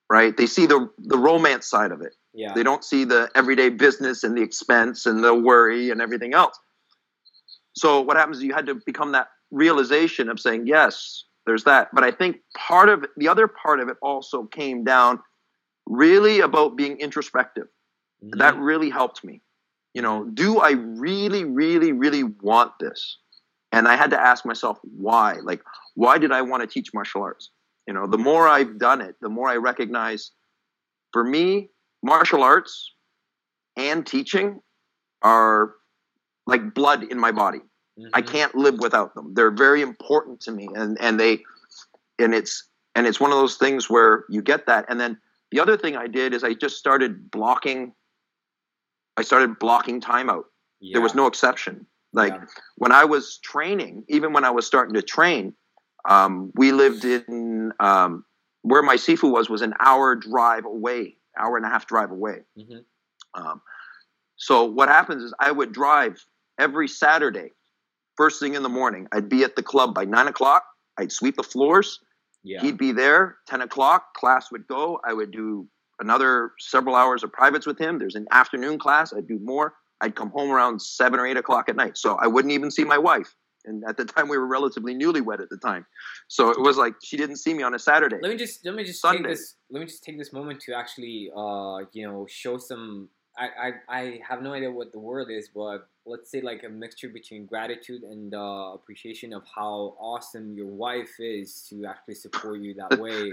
[0.09, 0.35] Right?
[0.35, 2.15] They see the the romance side of it.
[2.33, 2.53] Yeah.
[2.53, 6.57] They don't see the everyday business and the expense and the worry and everything else.
[7.73, 11.89] So what happens is you had to become that realization of saying, yes, there's that.
[11.93, 15.19] But I think part of the other part of it also came down
[15.85, 17.67] really about being introspective.
[18.23, 18.37] Mhm.
[18.37, 19.41] That really helped me.
[19.93, 23.17] You know, do I really, really, really want this?
[23.73, 25.33] And I had to ask myself, why?
[25.43, 25.61] Like,
[25.95, 27.51] why did I want to teach martial arts?
[27.85, 30.31] You know, the more I've done it, the more I recognize
[31.11, 31.69] for me,
[32.01, 32.93] martial arts
[33.75, 34.61] and teaching
[35.21, 35.75] are
[36.47, 37.61] like blood in my body.
[38.13, 38.27] I Mhm.
[38.27, 39.33] can't live without them.
[39.33, 41.43] They're very important to me, and and they,
[42.19, 44.85] and it's and it's one of those things where you get that.
[44.89, 45.19] And then
[45.51, 47.93] the other thing I did is I just started blocking.
[49.17, 50.45] I started blocking time out.
[50.79, 50.93] Yeah.
[50.95, 51.85] There was no exception.
[52.13, 52.45] Like Yeah.
[52.75, 55.55] when I was training, even when I was starting to train,
[56.09, 58.25] Um, we lived in um,
[58.63, 62.43] where my sifu was was an hour drive away, hour and a half drive away.
[62.57, 62.79] Mm-hmm.
[63.39, 63.61] Um,
[64.35, 66.25] so what happens is I would drive
[66.57, 67.53] every Saturday,
[68.21, 69.07] first thing in the morning.
[69.11, 70.63] I'd be at the club by nine o'clock.
[70.99, 71.99] I'd sweep the floors.
[72.43, 72.61] Yeah.
[72.61, 73.37] He'd be there.
[73.47, 74.99] Ten o'clock, class would go.
[75.03, 75.67] I would do
[75.99, 77.97] another several hours of privates with him.
[77.97, 79.11] There's an afternoon class.
[79.11, 79.73] I'd do more.
[80.01, 81.97] I'd come home around seven or eight o'clock at night.
[81.97, 83.35] So I wouldn't even see my wife.
[83.65, 85.85] And at the time, we were relatively newlywed at the time.
[86.27, 88.17] So it was like she didn't see me on a Saturday.
[88.21, 90.73] let me just let me just take this let me just take this moment to
[90.81, 93.47] actually uh you know show some I,
[93.89, 97.09] I I have no idea what the word is but let's say like a mixture
[97.09, 102.73] between gratitude and uh, appreciation of how awesome your wife is to actually support you
[102.75, 103.31] that way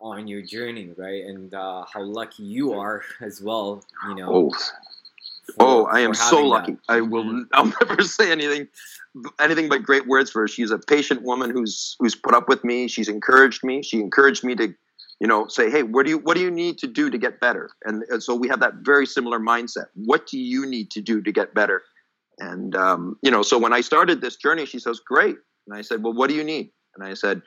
[0.00, 4.50] on your journey right and uh, how lucky you are as well you know Oh,
[5.56, 6.72] for- oh, I am so lucky.
[6.72, 6.80] that.
[6.88, 7.24] I will.
[7.24, 7.44] Mhm.
[7.52, 8.68] I'll never say anything,
[9.40, 10.48] anything but great words for her.
[10.48, 12.86] She's a patient woman who's who's put up with me.
[12.86, 13.82] She's encouraged me.
[13.82, 14.72] She encouraged me to,
[15.20, 17.40] you know, say, hey, what do you what do you need to do to get
[17.40, 17.70] better?
[17.84, 19.86] And, and so we have that very similar mindset.
[19.94, 21.82] What do you need to do to get better?
[22.38, 25.36] And um, you know, so when I started this journey, she says, great.
[25.68, 26.72] And I said, well, what do you need?
[26.96, 27.42] And I said,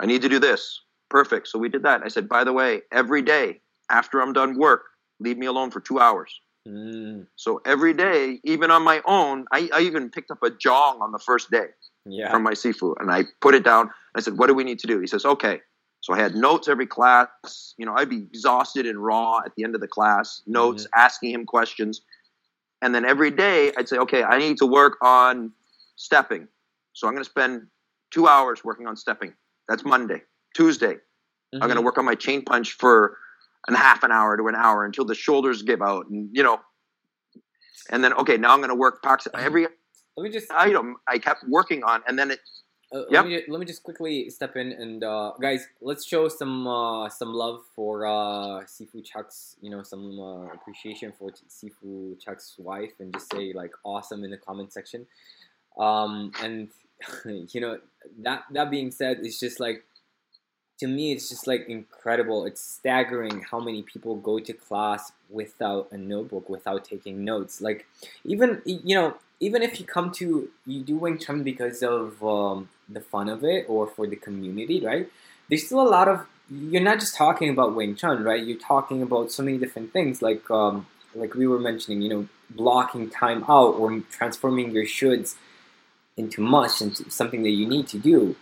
[0.00, 0.80] I need to do this.
[1.08, 1.48] Perfect.
[1.48, 2.02] So we did that.
[2.04, 3.60] I said, by the way, every day
[3.90, 4.82] after I'm done work,
[5.18, 6.40] leave me alone for two hours.
[6.68, 11.00] Mm, So every day, even on my own, I, I even picked up a jong
[11.00, 11.66] on the first day
[12.06, 13.90] yeah from my sifu and I put it down.
[14.14, 15.00] I said, What do we need to do?
[15.00, 15.60] He says, Okay.
[16.04, 17.72] So I had notes every class.
[17.78, 21.00] You know, I'd be exhausted and raw at the end of the class, notes, mm-hmm.
[21.00, 22.02] asking him questions.
[22.82, 25.50] And then every day I'd say, Okay, I need to work on
[25.96, 26.46] stepping.
[26.92, 27.68] So I'm going to spend
[28.10, 29.32] two hours working on stepping.
[29.66, 30.20] That's Monday.
[30.54, 30.96] Tuesday,
[31.54, 31.86] I'm going to mm-hmm.
[31.86, 33.16] work on my chain punch for
[33.66, 36.60] an half an hour to an hour until the shoulders give out, and you know.
[37.88, 39.66] And then okay, now I'm going to work box every
[40.16, 42.40] let me just item I kept working on, and then it.
[42.94, 43.24] Uh, Yep.
[43.24, 47.08] let, me, let me just quickly step in and uh, guys, let's show some uh,
[47.08, 52.92] some love for uh, Sifu Chuck's, you know, some uh, appreciation for Sifu Chuck's wife,
[53.00, 55.06] and just say like awesome in the comment section.
[55.76, 56.68] Um, and
[57.52, 57.78] you know
[58.20, 59.84] that that being said, it's just like
[60.84, 62.44] to me, it's just like incredible.
[62.44, 67.62] It's staggering how many people go to class without a notebook, without taking notes.
[67.62, 67.86] Like
[68.24, 72.68] even you know even if you come to you do Wing Chun because of um,
[72.86, 75.08] the fun of it or for the community, right?
[75.48, 78.44] There's still a lot of you're not just talking about Wing Chun, right?
[78.44, 82.28] You're talking about so many different things, like um, like we were mentioning, you know,
[82.50, 85.36] blocking time out or transforming your shoulds
[86.18, 88.36] into mush into something that you need to do.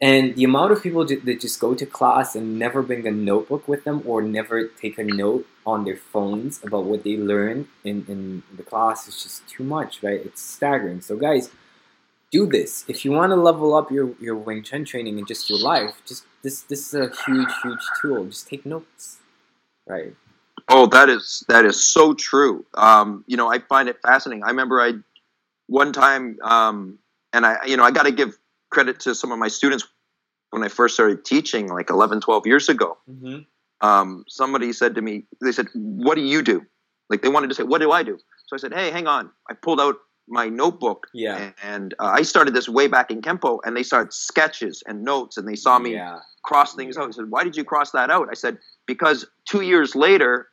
[0.00, 3.66] And the amount of people that just go to class and never bring a notebook
[3.66, 8.04] with them or never take a note on their phones about what they learned in,
[8.06, 10.20] in the class is just too much, right?
[10.24, 11.00] It's staggering.
[11.00, 11.50] So, guys,
[12.30, 12.84] do this.
[12.86, 16.00] If you want to level up your, your Wing Chun training and just your life,
[16.06, 18.26] just this this is a huge, huge tool.
[18.26, 19.18] Just take notes,
[19.86, 20.14] right?
[20.68, 22.64] Oh, that is that is so true.
[22.74, 24.44] Um, you know, I find it fascinating.
[24.44, 24.92] I remember I
[25.66, 26.98] one time, um,
[27.32, 28.38] and I you know I got to give
[28.70, 29.86] credit to some of my students
[30.50, 32.98] when I first started teaching, like 11, 12 years ago.
[33.08, 33.86] Mm-hmm.
[33.86, 36.62] um, somebody said to me, they said, "What do you do?"
[37.10, 39.30] Like they wanted to say, "What do I do?" So I said, "Hey, hang on."
[39.48, 39.96] I pulled out
[40.30, 41.52] my notebook Yeah.
[41.62, 45.36] and uh, I started this way back in Kempo, and they started sketches and notes,
[45.38, 46.18] and they saw me Yeah.
[46.44, 47.08] cross things out.
[47.08, 50.48] I said, "Why did you cross that out?" I said, "Because two years later,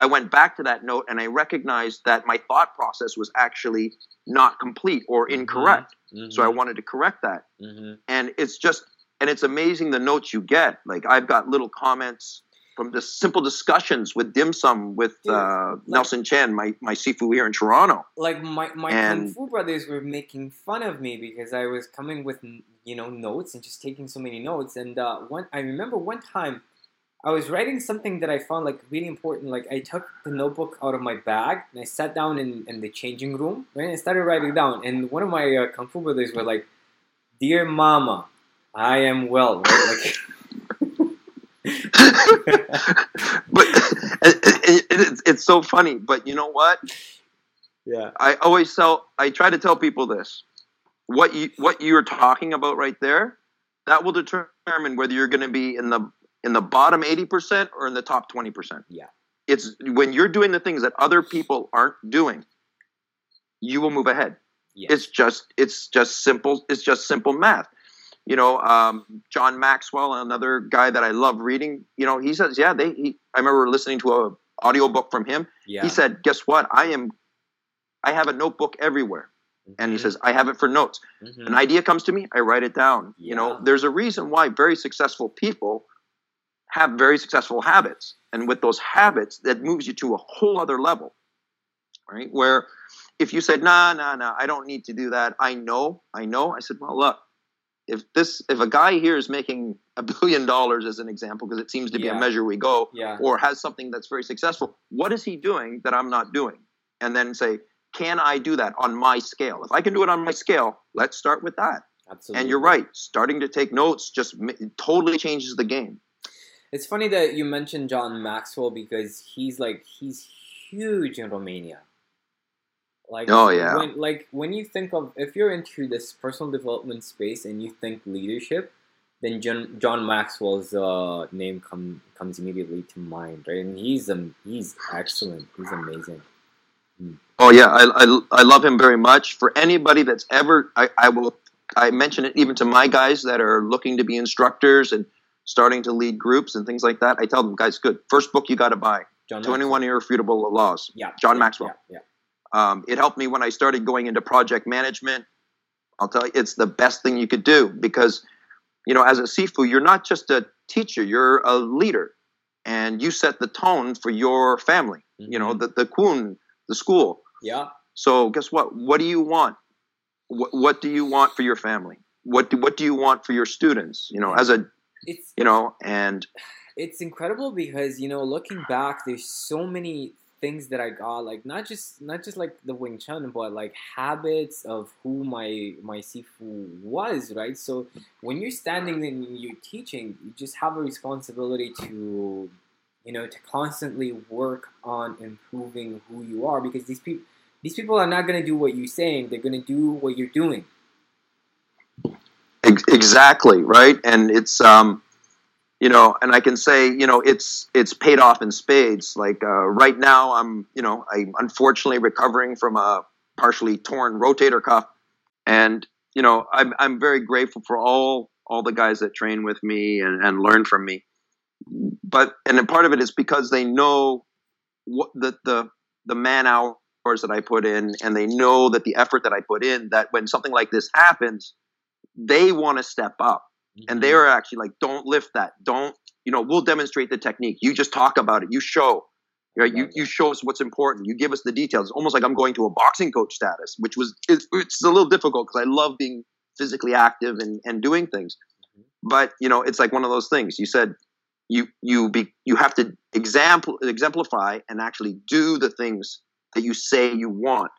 [0.00, 3.94] I went back to that note and I recognized that my thought process was actually
[4.26, 5.94] not complete or incorrect.
[6.30, 7.94] So I wanted to correct that." Mm-hmm.
[8.08, 8.84] and it's just
[9.20, 12.42] and it's amazing the notes you get like i've got little comments
[12.76, 17.32] from the simple discussions with dim sum with Dude, uh, nelson chen my, my sifu
[17.32, 21.16] here in toronto like my my And- kung fu brothers were making fun of me
[21.16, 22.38] because I was coming with
[22.84, 24.76] you know notes and just taking so many notes.
[24.76, 26.62] And uh, one I remember one time
[27.26, 29.50] I was writing something that I found like really important.
[29.50, 32.80] Like I took the notebook out of my bag and I sat down in, in
[32.80, 34.86] the changing room right, and I started writing down.
[34.86, 36.68] And one of my uh, kung fu brothers were like,
[37.40, 38.26] "Dear Mama,
[38.72, 40.12] I am well." Right?
[41.66, 41.74] but
[44.22, 46.78] it, it, it's, it's so funny but you know what
[47.84, 48.12] yeah.
[48.20, 50.44] i always tell i try to tell people this
[51.06, 53.36] what you what you're talking about right there
[53.86, 56.08] that will determine whether you're going to be in the
[56.46, 59.06] in the bottom 80% or in the top 20% Yeah.
[59.48, 62.44] it's when you're doing the things that other people aren't doing
[63.60, 64.36] you will move ahead
[64.74, 64.92] Yeah.
[64.94, 67.66] it's just it's just simple it's just simple math
[68.26, 72.56] you know um, john maxwell another guy that i love reading you know he says
[72.58, 74.30] yeah they he, i remember listening to a
[74.64, 75.82] audiobook from him yeah.
[75.82, 77.10] he said guess what i am
[78.04, 79.30] i have a notebook everywhere
[79.80, 80.02] and he Mhm.
[80.02, 81.44] says, "I have it for notes." Mhm.
[81.48, 83.14] An idea comes to me, I write it down.
[83.18, 85.86] You know, there's a reason why very successful people
[86.76, 90.78] have very successful habits, and with those habits, that moves you to a whole other
[90.90, 91.14] level,
[92.10, 92.28] right?
[92.30, 92.66] Where
[93.18, 96.24] if you said, "Nah, nah, nah, I don't need to do that," I know, I
[96.26, 96.54] know.
[96.58, 97.18] I said, "Well, look."
[97.88, 99.60] If this, if a guy here is making
[99.96, 102.16] a billion dollars as an example, because it seems to be Yeah.
[102.16, 103.16] a measure we go, yeah.
[103.20, 106.58] or has something that's very successful, what is he doing that I'm not doing?
[107.00, 107.60] And then say,
[107.94, 109.62] can I do that on my scale?
[109.64, 111.82] If I can do it on my scale, let's start with that.
[112.10, 112.40] Absolutely.
[112.40, 114.34] And you're right, starting to take notes just
[114.76, 116.00] totally changes the game.
[116.72, 120.28] It's funny that you mentioned John Maxwell because he's like he's
[120.70, 121.80] huge in Romania.
[123.08, 123.76] Like Oh, yeah.
[123.76, 127.70] when like when you think of if you're into this personal development space and you
[127.70, 128.72] think leadership,
[129.22, 133.64] then John John Maxwell's uh, name come comes immediately to mind, right?
[133.64, 135.48] And he's um he's excellent.
[135.56, 136.22] He's amazing.
[137.38, 139.36] Oh yeah, I, I, I love him very much.
[139.36, 141.36] For anybody that's ever, I, I will,
[141.76, 145.04] I mention it even to my guys that are looking to be instructors and
[145.46, 147.16] starting to lead groups and things like that.
[147.18, 147.98] I tell them, guys, good.
[148.10, 150.90] First book you got to buy, John 21 Irrefutable Laws.
[150.94, 151.12] Yeah.
[151.20, 151.74] John yeah, Maxwell.
[151.88, 151.98] Yeah.
[152.52, 155.24] Um, it helped me when I started going into project management.
[155.98, 158.24] I'll tell you, it's the best thing you could do because,
[158.86, 162.10] you know, as a Sifu, you're not just a teacher, you're a leader
[162.64, 165.28] and you set the tone for your family, yeah.
[165.30, 165.60] you know, Mhm.
[165.60, 166.36] the, the kun,
[166.68, 167.22] the school.
[167.42, 167.68] yeah.
[167.98, 168.74] So guess what?
[168.76, 169.56] What do you want?
[170.28, 171.96] What, what do you want for your family?
[172.24, 174.08] What do, what do you want for your students?
[174.10, 174.66] You know, as a,
[175.06, 176.26] It's you know, and
[176.76, 181.46] it's incredible because you know looking back there's so many things that i got like
[181.46, 185.98] not just not just like the wing chun but like habits of who my my
[185.98, 187.56] sifu was right?
[187.56, 187.86] So
[188.20, 192.50] when you're standing and you're teaching you just have a responsibility to
[193.04, 197.24] you know to constantly work on improving who you are because these people
[197.62, 199.28] these people are not going to do what you're saying.
[199.28, 200.66] They're going to do what you're doing
[202.88, 203.98] exactly right?
[204.04, 205.02] And it's um
[205.80, 209.16] you know and i can say you know it's it's paid off in spades.
[209.16, 213.04] Like uh, right now i'm you know i'm unfortunately recovering from a
[213.36, 214.86] partially torn rotator cuff.
[215.46, 219.60] And you know i'm, I'm very grateful for all all the guys that train with
[219.62, 221.04] me and, and learn from me.
[222.04, 224.24] But and part of it is because they know
[224.84, 225.68] what the the
[226.06, 226.76] the man hours
[227.22, 230.08] that i put in and they know that the effort that i put in that
[230.10, 231.54] when something like this happens
[232.16, 233.44] they want to step up.
[233.88, 235.52] And they are actually like don't lift that.
[235.62, 237.58] Don't you know we'll demonstrate the technique.
[237.60, 238.48] You just talk about it.
[238.50, 239.04] You show
[239.58, 239.74] right?
[239.74, 241.06] You, you show us what's important.
[241.06, 241.86] You give us the details.
[241.86, 244.88] It's almost like i'm going to a boxing coach status which was it's, it's a
[244.88, 246.24] little difficult because i love being
[246.58, 248.36] physically active and, and doing things.
[248.78, 248.84] Mhm.
[249.02, 250.58] but you know it's like one of those things.
[250.58, 250.94] You said
[251.48, 256.20] you you be you have to example exemplify and actually do the things
[256.54, 257.70] that you say you want.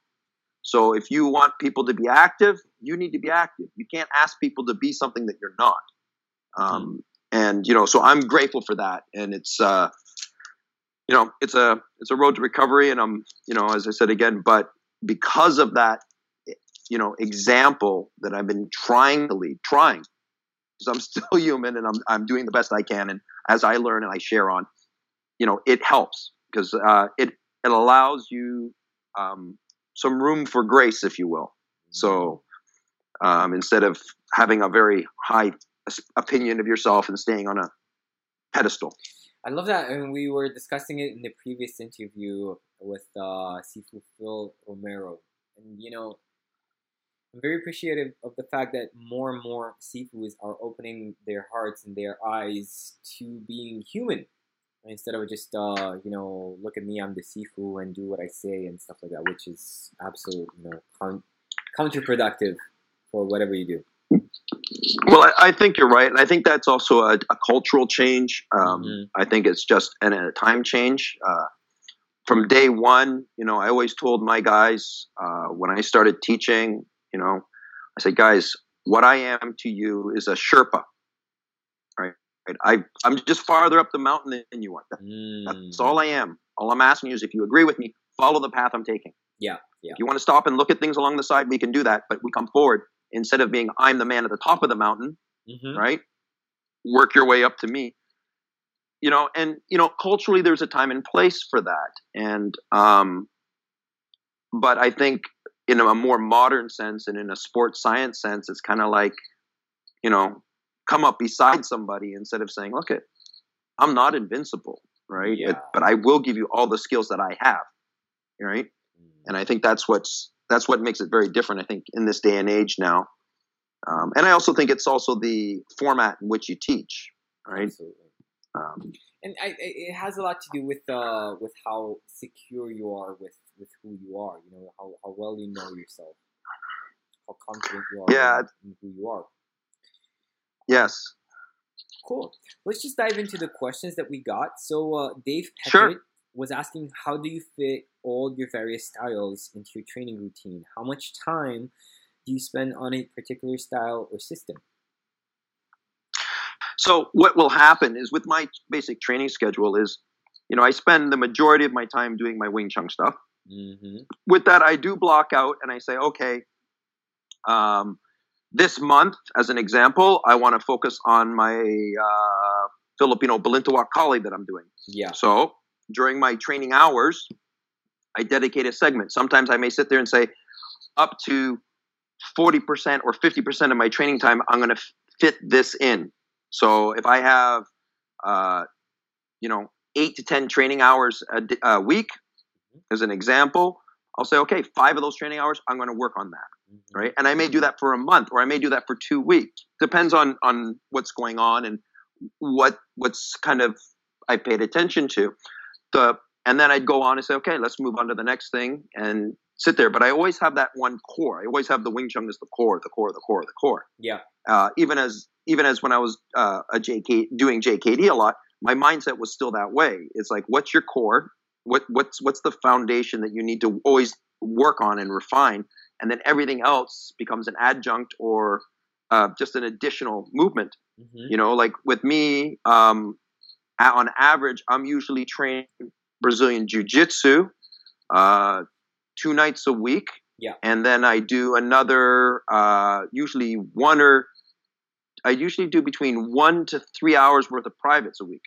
[0.61, 3.67] So if you want people to be active, you need to be active.
[3.75, 5.75] You can't ask people to be something that you're not.
[6.57, 9.03] Um, and you know, so I'm grateful for that.
[9.13, 9.89] And it's uh,
[11.07, 12.89] you know, it's a it's a road to recovery.
[12.89, 14.69] And I'm you know, as I said again, but
[15.05, 15.99] because of that,
[16.89, 20.03] you know, example that I've been trying to lead, trying,
[20.79, 23.09] because I'm still human and I'm I'm doing the best I can.
[23.09, 24.65] And as I learn and I share on,
[25.39, 27.29] you know, it helps because uh, it
[27.63, 28.73] it allows you.
[29.17, 29.57] Um,
[29.97, 31.53] some room for grace, if you will.
[31.89, 32.43] So
[33.21, 34.01] um, instead of
[34.33, 35.51] having a very high
[36.15, 37.69] opinion of yourself and staying on a
[38.53, 38.95] pedestal.
[39.45, 44.01] I love that, and we were discussing it in the previous interview with uh, Sifu
[44.17, 45.19] Phil Romero,
[45.57, 46.17] and you know,
[47.33, 51.85] I'm very appreciative of the fact that more and more Sifus are opening their hearts
[51.85, 54.25] and their eyes to being human,
[54.83, 58.19] instead of just uh, you know, look at me, I'm the Sifu, and do what
[58.19, 61.21] I say and stuff like that, which is absolute, you know,
[61.79, 62.55] counterproductive
[63.11, 63.83] for whatever you do.
[65.07, 68.45] Well, I, I think you're right, and I think that's also a, a cultural change.
[68.57, 69.03] Um, Mhm.
[69.15, 71.15] I think it's just an, a time change.
[71.27, 71.45] Uh,
[72.25, 76.83] from day one, you know, I always told my guys uh, when I started teaching,
[77.13, 77.41] you know,
[77.97, 78.51] I said, guys,
[78.83, 80.83] what I am to you is a Sherpa,
[81.99, 82.13] right?
[82.63, 84.83] I, I'm just farther up the mountain than you are.
[84.91, 84.99] That-
[85.45, 85.85] That's Mm.
[85.85, 86.37] all I am.
[86.57, 89.13] All I'm asking you is if you agree with me, follow the path I'm taking.
[89.39, 89.91] Yeah, yeah.
[89.93, 91.83] If you want to stop and look at things along the side, we can do
[91.83, 92.81] that, but we come forward
[93.17, 95.17] instead of being I'm the man at the top of the mountain,
[95.49, 95.75] Mhm.
[95.77, 95.99] right?
[96.85, 97.95] Work your way up to me.
[99.01, 101.91] You know, and you know, culturally there's a time and place for that.
[102.15, 103.27] And um
[104.53, 105.21] but I think
[105.67, 109.13] in a more modern sense and in a sports science sense, it's kind of like,
[110.03, 110.41] you know,
[110.89, 113.03] come up beside somebody instead of saying, look it,
[113.77, 115.37] I'm not invincible, right?
[115.37, 115.59] Yeah.
[115.73, 117.65] But I will give you all the skills that I have.
[118.39, 118.67] Right?
[119.01, 119.11] Mm.
[119.27, 121.61] And I think that's what's that's what makes it very different.
[121.61, 123.05] I think in this day and age now,
[123.87, 127.11] um, and I also think it's also the format in which you teach,
[127.47, 127.63] right?
[127.63, 127.95] Absolutely.
[128.55, 128.91] Um,
[129.23, 133.15] and I, it has a lot to do with uh, with how secure you are
[133.19, 134.37] with, with who you are.
[134.45, 136.15] You know how, how well you know yourself,
[137.27, 138.41] how confident you are Yeah.
[138.63, 139.25] in who you are.
[140.67, 141.01] yes.
[142.07, 142.31] Cool.
[142.65, 144.51] Let's just dive into the questions that we got.
[144.59, 145.95] So uh, Dave Sure.
[146.33, 150.63] Was asking, how do you fit all your various styles into your training routine?
[150.75, 151.71] How much time
[152.25, 154.55] do you spend on a particular style or system?
[156.77, 159.99] So what will happen is with my basic training schedule is,
[160.49, 163.15] you know, I spend the majority of my time doing my Wing Chun stuff.
[163.49, 163.99] Mm-hmm.
[164.27, 166.41] with that, I do block out and I say, okay,
[167.47, 167.97] um,
[168.51, 172.67] this month, as an example, I want to focus on my uh,
[172.99, 174.65] Filipino Balintawak Kali that I'm doing.
[174.87, 175.13] Yeah.
[175.13, 175.53] So
[175.93, 177.25] during my training hours,
[178.17, 179.11] I dedicate a segment.
[179.11, 180.27] Sometimes I may sit there and say,
[180.97, 181.59] up to
[182.37, 184.81] 40% or 50% of my training time, I'm going to
[185.21, 186.11] fit this in.
[186.49, 187.63] So if I have,
[188.25, 188.63] uh,
[189.39, 192.09] you know, eight to 10 training hours a, d- a week,
[192.91, 193.79] as an example,
[194.17, 196.79] I'll say, okay, five of those training hours, I'm going to work on that, Mhm.
[196.95, 197.13] right?
[197.17, 199.19] And I may do that for a month, or I may do that for two
[199.21, 199.65] weeks.
[199.79, 201.79] Depends on on what's going on and
[202.39, 203.77] what what's kind of
[204.27, 205.35] I paid attention to.
[205.93, 206.17] The
[206.47, 208.83] and then I'd go on and say, okay, let's move on to the next thing
[208.95, 209.89] and sit there.
[209.89, 211.41] But I always have that one core.
[211.41, 213.85] I always have the Wing Chun as the core, the core, the core, the core.
[213.99, 214.19] Yeah.
[214.47, 218.35] Uh, even as even as when I was uh, a JK doing JKD a lot,
[218.61, 219.97] my mindset was still that way.
[220.15, 221.31] It's like, what's your core?
[221.65, 225.65] What what's what's the foundation that you need to always work on and refine,
[226.01, 228.61] and then everything else becomes an adjunct or
[229.11, 230.77] uh, just an additional movement.
[230.97, 231.27] Mhm.
[231.29, 233.17] You know, like with me, um,
[233.79, 235.65] on average, I'm usually training
[236.21, 237.49] Brazilian Jiu Jitsu
[238.13, 238.63] uh,
[239.15, 240.07] two nights a week.
[240.39, 240.53] Yeah.
[240.63, 244.27] And then I do another, uh, usually one or,
[245.25, 248.43] I usually do between one to three hours worth of privates a week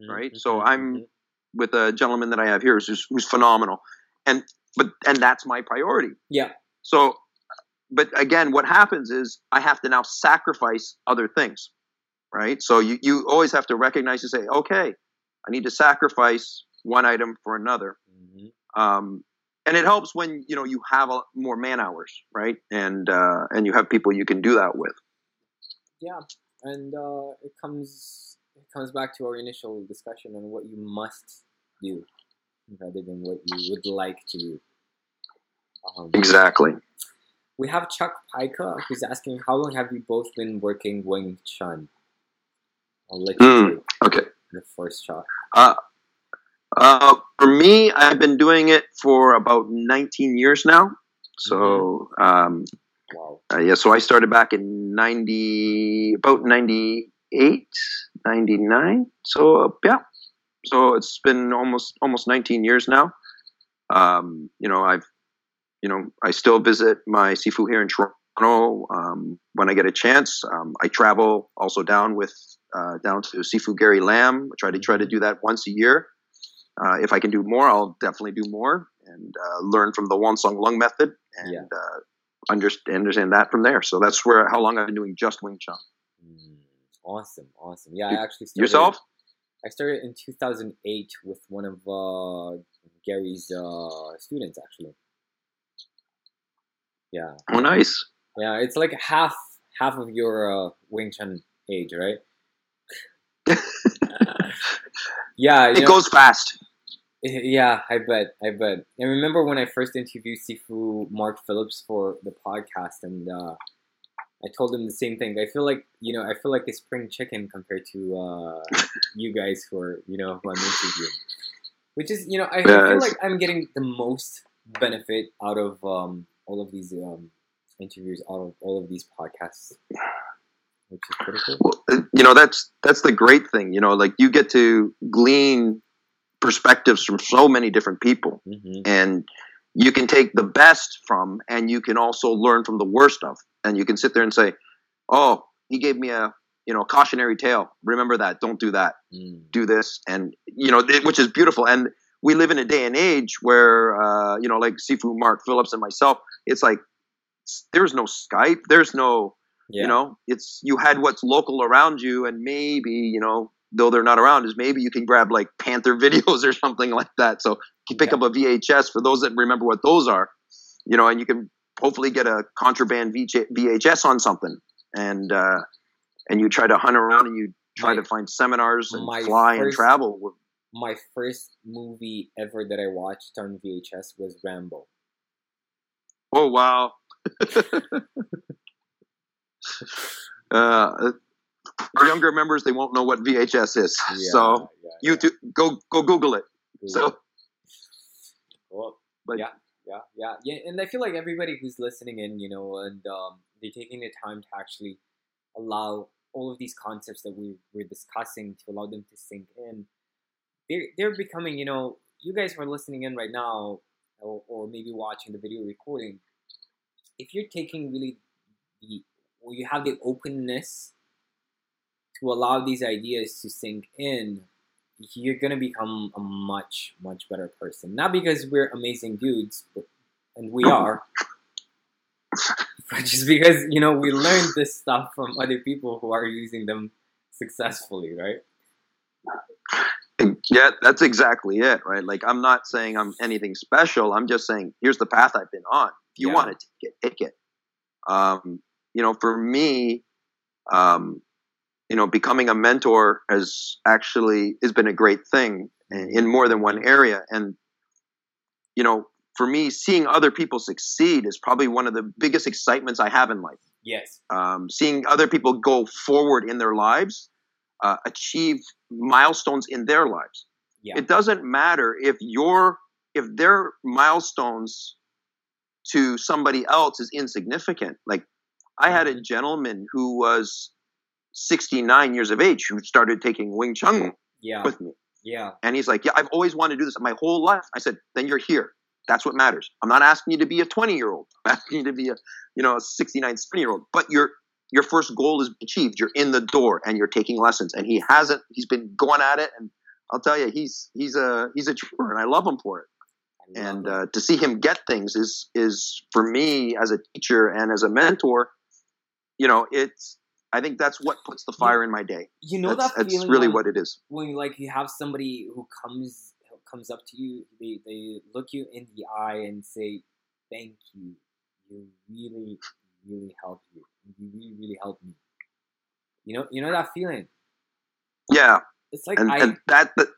[0.00, 0.08] Mhm.
[0.08, 0.36] right?
[0.36, 0.62] So Mhm.
[0.66, 1.06] I'm Mhm.
[1.54, 3.78] with a gentleman that I have here who's, who's phenomenal.
[4.26, 4.44] And,
[4.76, 6.10] but, and that's my priority.
[6.28, 6.52] Yeah.
[6.82, 7.14] So,
[7.90, 11.70] but again, what happens is I have to now sacrifice other things,
[12.34, 12.62] right?
[12.62, 14.94] So you, you always have to recognize and say, okay,
[15.46, 17.96] I need to sacrifice one item for another.
[18.10, 18.52] Mhm.
[18.74, 19.24] Um,
[19.66, 22.56] and it helps when you know you have a, more man hours, right?
[22.70, 24.96] And uh, and you have people you can do that with.
[26.00, 26.20] Yeah,
[26.64, 31.44] and uh, it comes it comes back to our initial discussion on what you must
[31.82, 32.02] do
[32.80, 34.60] rather than what you would like to do.
[35.96, 36.72] Um, Exactly.
[37.58, 41.88] We have Chuck Pica who's asking, "How long have you both been working Wing Chun?"
[43.10, 44.26] I'll let you take Okay.
[44.52, 45.24] the first shot.
[45.56, 45.74] Uh,
[47.38, 50.90] for me, I've been doing it for about 19 years now.
[51.38, 52.64] So, um,
[53.14, 53.40] Wow.
[53.52, 57.68] uh, yeah, so I started back in 90, about 98,
[58.26, 59.06] 99.
[59.24, 59.98] So, uh, yeah.
[60.66, 63.12] So it's been almost, almost 19 years now.
[63.88, 65.06] Um, you know, I've,
[65.82, 69.92] you know, I still visit my Sifu here in Toronto, um, when I get a
[69.92, 70.42] chance.
[70.52, 72.34] Um, I travel also down with,
[72.76, 74.50] uh, down to Sifu Gary Lam.
[74.52, 76.08] I try to try to do that once a year.
[76.80, 80.16] Uh, if I can do more, I'll definitely do more and uh, learn from the
[80.16, 81.60] Wong Shun Leung method and Yeah.
[81.72, 81.98] uh,
[82.50, 83.82] understand, understand that from there.
[83.82, 85.76] So that's where how long I've been doing just Wing Chun.
[86.24, 86.56] Mm,
[87.04, 87.92] awesome, awesome.
[87.94, 88.98] Yeah, I actually started, Yourself?
[89.66, 92.58] I started in 2008 with one of uh,
[93.04, 94.94] Gary's uh, students, actually.
[97.10, 98.04] Yeah, Oh, nice.
[98.36, 99.34] yeah, it's like half
[99.80, 102.18] half of your uh, Wing Chun age, right?
[105.36, 106.58] yeah, It know- goes fast.
[107.22, 108.34] Yeah, I bet.
[108.42, 108.84] I bet.
[109.00, 113.54] I remember when I first interviewed Sifu Mark Phillips for the podcast, and uh,
[114.44, 115.36] I told him the same thing.
[115.38, 118.62] I feel like you know, I feel like a spring chicken compared to uh,
[119.16, 121.12] you guys who are you know who I'm interviewing.
[121.94, 124.42] Which is you know, I, I feel like I'm getting the most
[124.78, 127.30] benefit out of um, all of these um,
[127.80, 129.72] interviews, out of all of these podcasts,
[130.88, 131.56] which is pretty cool.
[131.60, 133.72] Well, uh, you know that's that's the great thing.
[133.72, 135.82] You know, like you get to glean
[136.40, 139.24] perspectives from so many different people, hmm and
[139.74, 143.36] you can take the best from, and you can also learn from the worst of,
[143.64, 144.52] and you can sit there and say,
[145.08, 146.32] "Oh, he gave me a."
[146.66, 147.70] You know, cautionary tale.
[147.82, 148.40] Remember that.
[148.42, 148.96] Don't do that.
[149.14, 149.50] Mm.
[149.52, 151.88] do this and you know th- which is beautiful and
[152.22, 155.72] we live in a day and age where uh, you know like sifu mark phillips
[155.72, 156.76] and myself it's like
[157.72, 159.34] there's no skype there's no
[159.70, 159.82] Yeah.
[159.82, 164.02] you know it's you had what's local around you and maybe you know though they're
[164.02, 167.58] not around is maybe you can grab like panther videos or something like that so
[167.90, 168.16] you pick Yeah.
[168.16, 170.28] up a vhs for those that remember what those are
[170.90, 171.50] you know, and you can
[171.80, 174.56] hopefully get a contraband VHS on something,
[174.96, 175.58] and uh,
[176.30, 179.56] and you try to hunt around and you try My- to find seminars and fly
[179.56, 180.34] and travel.
[180.72, 184.86] My first movie ever that I watched on VHS was Rambo.
[186.34, 186.92] Oh wow!
[190.50, 191.12] uh,
[191.96, 193.96] our younger members they won't know what VHS is,
[194.32, 196.44] so yeah, you two, go go Google it.
[196.82, 196.88] yeah.
[196.92, 197.16] So
[199.26, 199.48] But- yeah,
[199.86, 203.40] yeah, yeah, yeah, and I feel like everybody who's listening in, you know, and um,
[203.60, 204.98] they're taking the time to actually
[205.56, 209.84] allow all of these concepts that we we're discussing to allow them to sink in.
[210.68, 213.80] They're they're becoming, you know, you guys who are listening in right now,
[214.18, 216.20] or, or maybe watching the video recording.
[217.18, 218.16] If you're taking really
[218.80, 219.02] the,
[219.40, 220.94] or you have the openness
[222.20, 224.42] to allow these ideas to sink in,
[225.14, 229.84] you're gonna become a much much better person not because we're amazing dudes but,
[230.36, 231.02] and we are
[232.90, 236.66] but just because you know we learned this stuff from other people who are using
[236.66, 236.90] them
[237.32, 238.38] successfully right
[240.50, 242.04] yeah, that's exactly it, right?
[242.04, 244.12] Like I'm not saying I'm anything special.
[244.14, 245.88] I'm just saying here's the path I've been on.
[245.88, 246.34] If you Yeah.
[246.34, 247.34] want to take it, take it.
[248.08, 248.60] Um,
[248.94, 250.04] you know, for me,
[250.72, 251.22] um,
[251.88, 256.60] you know, becoming a mentor has actually has been a great thing in, more than
[256.60, 257.22] one area.
[257.30, 257.54] And
[258.76, 263.00] you know, for me, seeing other people succeed is probably one of the biggest excitements
[263.00, 263.58] I have in life.
[263.82, 264.20] yes.
[264.30, 267.30] Um, seeing other people go forward in their lives,
[267.82, 268.56] uh, achieve
[268.90, 270.46] milestones in their lives.
[270.82, 270.94] Yeah.
[270.98, 272.78] It doesn't matter if your
[273.14, 274.96] if their milestones
[275.92, 277.96] to somebody else is insignificant.
[278.06, 278.24] Like
[278.80, 280.70] i had a gentleman who was
[281.46, 284.62] 69 years of age who started taking wing chun yeah.
[284.62, 284.92] with me.
[285.24, 285.52] Yeah.
[285.62, 287.64] And he's like yeah i've always wanted to do this my whole life.
[287.74, 288.72] I said then you're here.
[289.06, 289.70] That's what matters.
[289.82, 292.08] I'm not asking you to be a 20 year old i'm asking you to be
[292.08, 292.16] a
[292.56, 294.30] you know a 69 70 year old but your
[294.70, 295.98] your first goal is achieved.
[295.98, 297.72] You're in the door and you're taking lessons.
[297.74, 299.50] And he hasn't he's been going at it.
[299.58, 299.70] And
[300.12, 302.86] i'll tell you he's he's a he's a trooper and i love him for it.
[303.56, 307.72] And uh, to see him get things is is for me as a teacher and
[307.72, 308.50] as a mentor
[309.38, 310.18] you know it's
[310.52, 312.28] i think that's what puts the fire in my day.
[312.40, 314.00] you know that's, that that's really when, what it is.
[314.08, 316.34] when you like you have somebody who comes
[316.70, 320.02] comes up to you they, they look you in the eye and say
[320.50, 321.12] thank you.
[321.70, 322.58] You really
[323.08, 323.82] really helped you
[324.18, 325.14] you really really helped me.
[326.24, 327.28] You know you know that feeling?
[328.30, 328.60] Yeah.
[328.92, 330.08] It's like and, i and that, that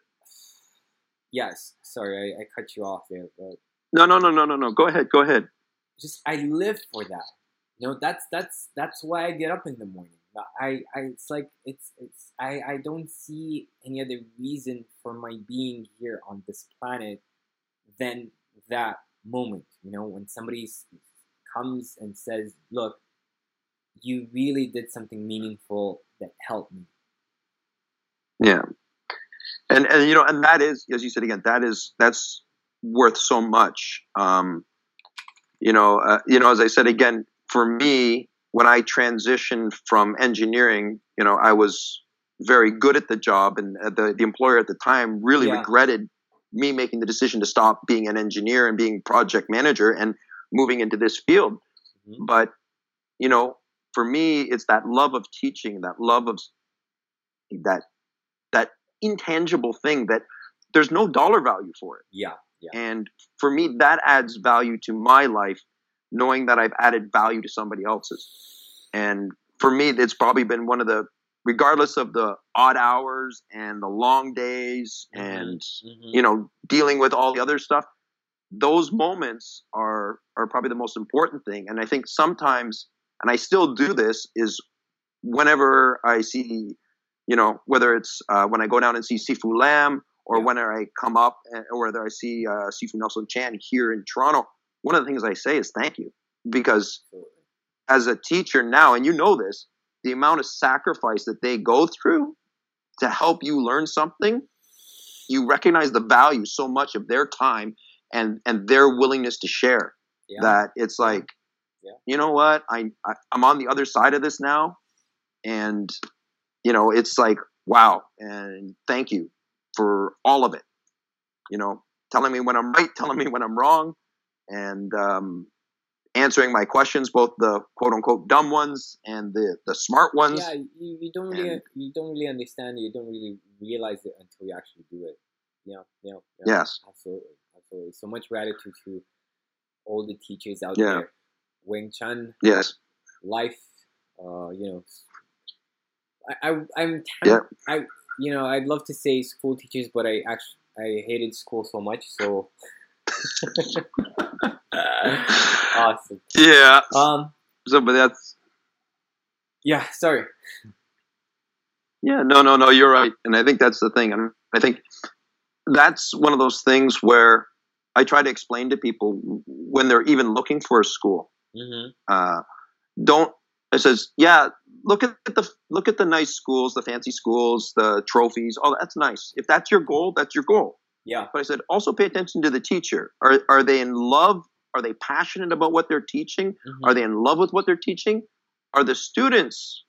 [1.33, 1.74] yes.
[1.83, 3.57] Sorry I, I cut you off there but
[3.93, 4.72] no no no no no no.
[4.72, 5.49] Go ahead go ahead.
[6.01, 7.24] Just i live for that.
[7.78, 10.20] You know that's that's that's why i get up in the morning
[10.61, 15.37] i i it's like it's it's i i don't see any other reason for my
[15.49, 17.20] being here on this planet
[17.99, 18.31] than
[18.68, 20.68] that moment you know when somebody
[21.57, 22.97] comes and says look
[24.03, 26.83] you really did something meaningful that helped me
[28.41, 28.62] Yeah.
[29.68, 32.43] And and you know, and that is, as you said again, that is that's
[32.83, 34.03] worth so much.
[34.18, 34.64] Um,
[35.61, 40.16] you know, uh, you know, as I said again, for me, when I transitioned from
[40.18, 42.03] engineering, you know, I was
[42.42, 45.59] very good at the job, and uh, the the employer at the time really Yeah.
[45.61, 46.09] regretted
[46.53, 50.14] me making the decision to stop being an engineer and being project manager and
[50.53, 51.59] moving into this field.
[52.09, 52.26] Mhm.
[52.26, 52.51] But
[53.18, 53.57] you know,
[53.94, 56.38] for me, it's that love of teaching, that love of
[57.62, 57.82] that
[58.53, 58.70] that
[59.03, 60.22] intangible thing that
[60.74, 62.05] there's no dollar value for it.
[62.12, 65.61] yeah yeah And for me, that adds value to my life,
[66.12, 68.28] knowing that I've added value to somebody else's.
[68.92, 71.04] And for me, it's probably been one of the,
[71.44, 76.14] regardless of the odd hours and the long days and, Mhm.
[76.14, 77.84] you know, dealing with all the other stuff,
[78.50, 81.68] those moments are, are probably the most important thing.
[81.68, 82.88] And I think sometimes,
[83.22, 84.61] and I still do this, is
[85.22, 86.76] whenever I see,
[87.26, 90.44] you know, whether it's uh, when I go down and see Sifu Lam or Yeah.
[90.44, 94.04] when I come up and, or whether I see uh, Sifu Nelson Chan here in
[94.12, 94.48] Toronto,
[94.83, 96.12] one of the things I say is thank you.
[96.49, 97.03] Because
[97.89, 99.66] as a teacher now, and you know this,
[100.05, 102.35] the amount of sacrifice that they go through
[103.01, 104.41] to help you learn something,
[105.28, 107.74] you recognize the value so much of their time
[108.12, 109.93] and, and their willingness to share
[110.28, 110.39] yeah.
[110.43, 111.26] that it's like,
[111.83, 111.93] Yeah.
[112.07, 114.76] you know what, I, I I'm on the other side of this now,
[115.45, 115.89] and
[116.62, 119.31] you know it's like wow, and thank you
[119.76, 120.62] for all of it.
[121.51, 123.95] You know, telling me when I'm right, telling me when I'm wrong,
[124.51, 125.46] and um,
[126.14, 130.40] answering my questions, both the quote unquote dumb ones and the the smart ones.
[130.40, 134.14] yeah you, you don't really And- you don't really understand you don't really realize it
[134.22, 135.16] until you actually do it
[135.64, 136.80] yeah yeah, yeah Yes.
[136.88, 139.03] absolutely absolutely so much gratitude to
[139.86, 140.92] all the teachers out Yeah.
[140.94, 141.12] there.
[141.64, 142.74] Wing Chun, Yes.
[143.22, 143.61] life,
[144.22, 144.84] uh, you know.
[146.28, 146.51] I, I
[146.82, 147.40] I'm Yeah.
[147.68, 147.74] I
[148.18, 151.80] you know I'd love to say school teachers, but I actually I hated school so
[151.80, 152.05] much.
[152.20, 152.51] So
[155.75, 156.21] awesome.
[156.37, 156.81] Yeah.
[156.95, 157.33] Um.
[157.68, 158.37] So, but that's
[159.64, 159.85] Yeah.
[159.93, 160.25] Sorry.
[162.03, 163.12] Yeah, no, no, no, you're right.
[163.25, 164.12] And I think that's the thing.
[164.12, 164.81] And I think
[165.66, 167.47] that's one of those things where
[167.95, 171.31] I try to explain to people when they're even looking for a school.
[171.55, 171.91] Mm-hmm.
[172.09, 172.43] Uh,
[173.03, 173.33] don't
[173.73, 174.49] it says, yeah,
[174.85, 178.59] look at the look at the nice schools, the fancy schools, the trophies.
[178.62, 179.33] Oh, that's nice.
[179.37, 180.79] If that's your goal, that's your goal.
[181.11, 181.26] Yeah.
[181.32, 183.11] But I said, also pay attention to the teacher.
[183.20, 184.44] Are are they in love?
[184.74, 186.52] Are they passionate about what they're teaching?
[186.52, 186.88] Mhm.
[186.88, 188.22] Are they in love with what they're teaching?
[188.74, 189.84] Are the students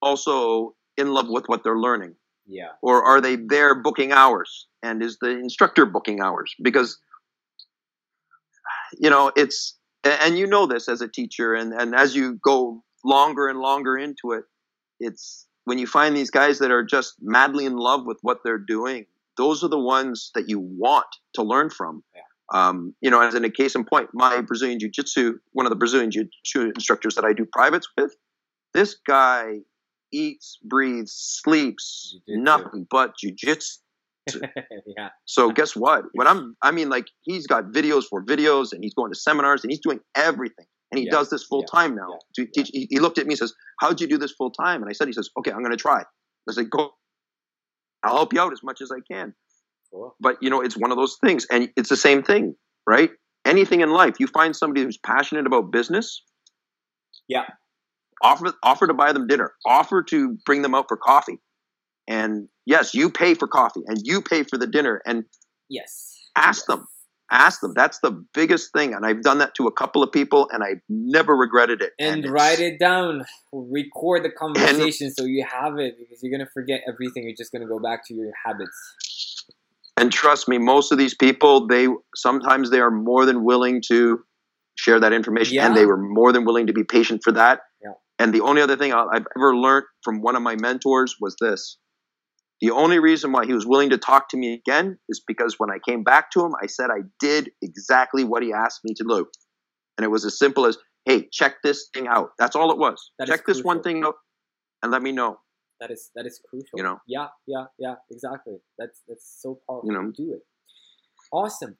[0.00, 2.14] also in love with what they're learning?
[2.46, 2.68] Yeah.
[2.80, 4.68] Or are they there booking hours?
[4.84, 6.54] And is the instructor booking hours?
[6.62, 6.96] Because,
[8.98, 12.84] you know, it's, and you know this as a teacher, and, and as you go
[13.04, 14.44] longer and longer into it,
[15.00, 18.58] it's when you find these guys that are just madly in love with what they're
[18.76, 19.06] doing,
[19.36, 22.02] those are the ones that you want to learn from.
[22.14, 22.22] Yeah.
[22.52, 25.70] Um, you know, as in a case in point, my Brazilian Jiu Jitsu, one of
[25.70, 28.14] the Brazilian Jiu Jitsu instructors that I do privates with,
[28.72, 29.58] this guy
[30.12, 31.12] eats, breathes,
[31.42, 32.42] sleeps Jiu-jitsu.
[32.42, 33.78] nothing but jujitsu.
[34.96, 35.08] yeah.
[35.24, 36.04] So guess what?
[36.12, 39.62] When I'm, I mean, like he's got videos for videos, and he's going to seminars,
[39.62, 41.12] and he's doing everything, and he Yeah.
[41.12, 42.18] does this full time now.
[42.38, 42.44] Yeah.
[42.54, 44.92] He, he looked at me and says, "How'd you do this full time?" And I
[44.92, 46.02] said, "He says, okay, I'm going to try."
[46.48, 46.90] I said, "Go,
[48.06, 49.34] I'll help you out as much as I can."
[49.92, 50.16] Cool.
[50.20, 53.10] But you know, it's one of those things, and it's the same thing, right?
[53.44, 56.22] Anything in life, you find somebody who's passionate about business.
[57.28, 57.46] Yeah.
[58.22, 59.52] Offer offer to buy them dinner.
[59.66, 61.38] Offer to bring them out for coffee.
[62.08, 65.24] And yes, you pay for coffee and you pay for the dinner and
[65.68, 66.18] Yes.
[66.36, 66.66] ask Yes.
[66.66, 66.86] them.
[67.30, 67.72] Ask them.
[67.74, 68.94] That's the biggest thing.
[68.94, 71.92] And I've done that to a couple of people and I've never regretted it.
[71.98, 73.24] And it's- write it down.
[73.52, 77.24] Record the conversation so you have it because you're gonna forget everything.
[77.24, 79.44] You're just gonna go back to your habits.
[79.96, 84.22] And trust me, most of these people, they sometimes they are more than willing to
[84.76, 85.66] share that information, Yeah.
[85.66, 87.62] and they were more than willing to be patient for that.
[87.82, 87.92] Yeah.
[88.18, 91.78] And the only other thing I've ever learned from one of my mentors was this:
[92.60, 95.70] the only reason why he was willing to talk to me again is because when
[95.70, 99.04] I came back to him, I said I did exactly what he asked me to
[99.04, 99.26] do,
[99.98, 103.10] and it was as simple as, "Hey, check this thing out." That's all it was.
[103.18, 104.14] That check this one thing out,
[104.82, 105.40] and let me know.
[105.80, 106.78] That is that is crucial.
[106.78, 106.98] You know.
[107.06, 107.96] Yeah, yeah, yeah.
[108.10, 108.56] Exactly.
[108.78, 110.10] That's that's so powerful You know.
[110.10, 110.42] do it.
[111.32, 111.76] Awesome.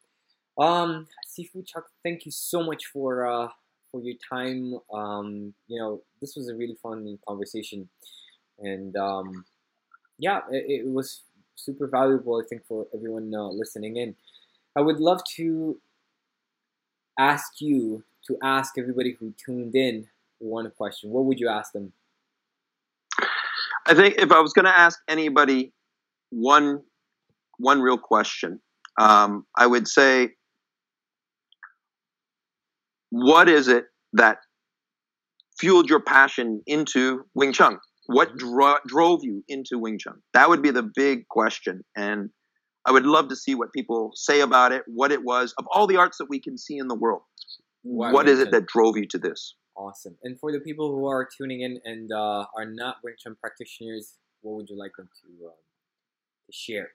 [0.59, 3.49] Um, Sifu Chuck, thank you so much for uh
[3.91, 4.75] for your time.
[4.93, 7.89] Um, you know, this was a really fun conversation,
[8.59, 9.45] and um,
[10.19, 11.23] yeah, it, it was
[11.55, 12.43] super valuable.
[12.43, 14.15] I think for everyone uh, listening in.
[14.77, 15.81] I would love to
[17.19, 20.07] ask you to ask everybody who tuned in
[20.39, 21.11] one question.
[21.11, 21.93] What would you ask them?
[23.87, 25.73] I think if I was going to ask anybody
[26.31, 26.83] one
[27.59, 28.61] one real question,
[29.01, 30.31] um, I would say,
[33.11, 34.39] what is it that
[35.59, 37.79] fueled your passion into Wing Chun?
[38.07, 40.23] What dro- drove you into Wing Chun?
[40.35, 42.31] That would be the big question, and
[42.87, 44.83] I would love to see what people say about it.
[44.87, 47.23] What it was of all the arts that we can see in the world.
[47.83, 49.55] Why what is it that drove you to this?
[49.77, 50.17] Awesome.
[50.23, 54.15] And for the people who are tuning in and uh, are not Wing Chun practitioners,
[54.41, 55.53] what would you like them to, um,
[56.47, 56.91] to share?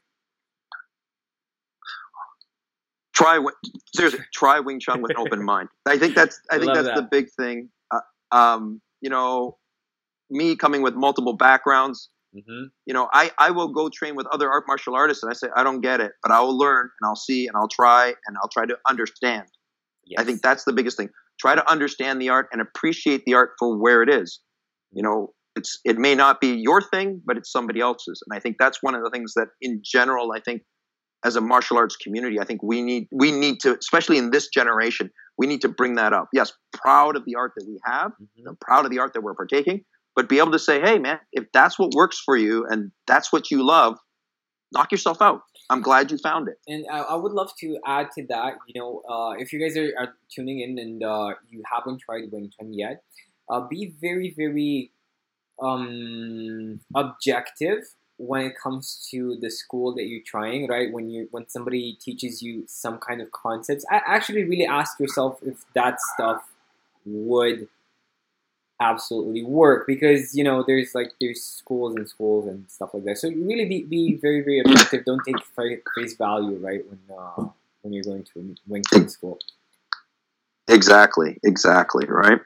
[3.21, 3.39] try
[3.95, 5.69] seriously try Wing Chun with an open mind.
[5.85, 7.69] I think that's I I think that's the big thing.
[7.91, 9.57] Uh, um, you know,
[10.31, 12.09] me coming with multiple backgrounds.
[12.35, 12.67] Mm-hmm.
[12.85, 15.47] You know, I I will go train with other art martial artists, and I say
[15.55, 18.37] I don't get it, but I will learn and I'll see and I'll try and
[18.41, 19.47] I'll try to understand.
[20.17, 21.09] I think that's the biggest thing.
[21.39, 24.39] Try to understand the art and appreciate the art for where it is.
[24.91, 28.21] You know, it's it may not be your thing, but it's somebody else's.
[28.27, 30.63] And I think that's one of the things that in general, I think
[31.23, 34.47] as a martial arts community, I think we need we need to, especially in this
[34.47, 36.29] generation, we need to bring that up.
[36.33, 38.59] Yes, proud of the art that we have, Mhm.
[38.59, 39.83] Proud of the art that we're partaking,
[40.21, 43.33] but be able to say, hey man, if that's what works for you and that's
[43.33, 43.97] what you love,
[44.71, 45.41] knock yourself out.
[45.67, 46.59] I'm glad you found it.
[46.67, 49.75] And I, I would love to add to that, you know, uh, if you guys
[49.75, 53.01] are, are tuning in and uh, you haven't tried Wing yet,
[53.49, 54.91] uh, be very, very
[55.59, 60.93] um, objective when it comes to the school that you're trying, right?
[60.93, 65.39] When you when somebody teaches you some kind of concepts, I actually really ask yourself
[65.41, 66.43] if that stuff
[67.05, 67.67] would
[68.81, 73.17] absolutely work because you know there's like there's schools and schools and stuff like that.
[73.17, 75.05] So you really be, be very very objective.
[75.05, 75.37] Don't take
[75.95, 77.47] face value right when uh,
[77.81, 79.37] when you're going to a Wing Chun school.
[80.67, 82.39] Exactly, exactly, right.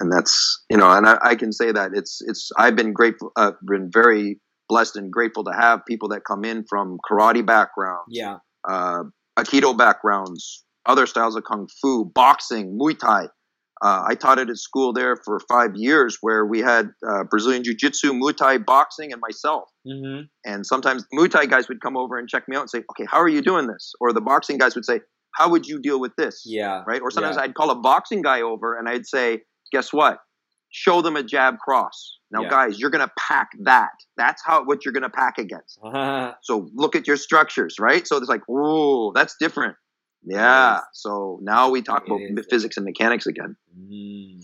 [0.00, 3.30] And that's you know, and I, I can say that it's it's I've been grateful,
[3.36, 8.06] uh, been very blessed and grateful to have people that come in from karate backgrounds,
[8.08, 8.38] Yeah.
[8.68, 9.04] uh,
[9.38, 13.28] aikido backgrounds, other styles of kung fu, boxing, muay thai.
[13.84, 17.62] Uh, I taught it at school there for five years, where we had uh, Brazilian
[17.62, 19.68] jiu jitsu, muay thai, boxing, and myself.
[19.86, 20.22] Mm-hmm.
[20.46, 23.06] And sometimes Muay Thai guys would come over and check me out and say, "Okay,
[23.10, 25.00] how are you doing this?" Or the boxing guys would say,
[25.34, 26.82] "How would you deal with this?" Yeah.
[26.86, 27.02] Right?
[27.02, 27.42] Or sometimes Yeah.
[27.42, 30.16] I'd call a boxing guy over and I'd say, "Guess what?
[30.70, 32.48] Show them a jab cross." Now, Yeah.
[32.48, 33.92] guys, you're gonna pack that.
[34.16, 35.78] That's how what you're gonna pack against.
[36.42, 38.06] So look at your structures, right?
[38.08, 39.76] So it's like, "Ooh, that's different."
[40.24, 40.80] Yeah.
[40.92, 43.56] So now we talk It about physics and mechanics again.
[43.78, 44.42] Mm,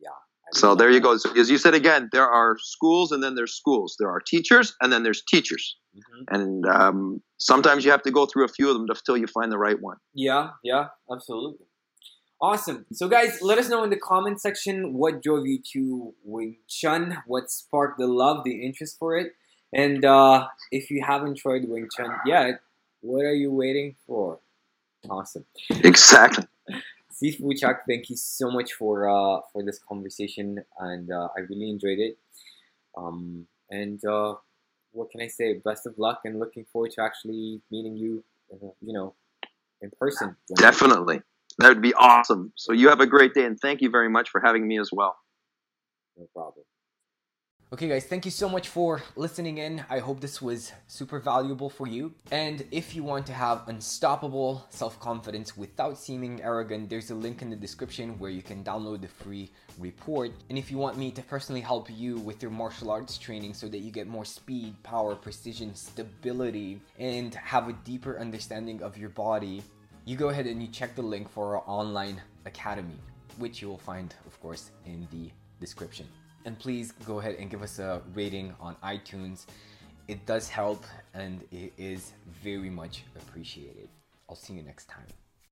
[0.00, 0.08] yeah.
[0.52, 1.16] So there you go.
[1.16, 3.96] So as you said again, there are schools and then there's schools.
[3.98, 5.76] There are teachers and then there's teachers.
[5.96, 6.24] Mhm.
[6.28, 9.50] and um, sometimes you have to go through a few of them until you find
[9.50, 9.96] the right one.
[10.14, 11.66] Yeah, yeah, absolutely.
[12.40, 12.86] Awesome.
[12.92, 17.18] So, guys, let us know in the comment section what drove you to Wing Chun,
[17.26, 19.32] what sparked the love, the interest for it,
[19.72, 22.60] and uh, if you haven't tried Wing Chun yet,
[23.00, 24.38] what are you waiting for?
[25.08, 25.44] Awesome.
[25.70, 26.44] Exactly.
[27.12, 27.40] Steve
[27.86, 32.18] thank you so much for uh, for this conversation, and uh, I really enjoyed it.
[32.96, 34.34] Um, and uh,
[34.92, 35.60] what can I say?
[35.64, 39.14] Best of luck, and looking forward to actually meeting you, uh, you know,
[39.82, 40.36] in person.
[40.56, 41.20] Definitely.
[41.58, 42.52] That would be awesome.
[42.56, 44.90] So you have a great day, and thank you very much for having me as
[44.90, 45.16] well.
[46.16, 46.64] No problem.
[47.72, 49.84] Okay, guys, thank you so much for listening in.
[49.88, 52.12] I hope this was super valuable for you.
[52.32, 57.42] And if you want to have unstoppable self confidence without seeming arrogant, there's a link
[57.42, 60.32] in the description where you can download the free report.
[60.48, 63.68] And if you want me to personally help you with your martial arts training so
[63.68, 69.10] that you get more speed, power, precision, stability, and have a deeper understanding of your
[69.10, 69.62] body,
[70.06, 72.98] you go ahead and you check the link for our online academy,
[73.38, 76.08] which you will find, of course, in the description.
[76.44, 79.46] And please go ahead and give us a rating on iTunes.
[80.08, 80.84] It does help
[81.14, 82.12] and it is
[82.42, 83.88] very much appreciated.
[84.28, 85.06] I'll see you next time.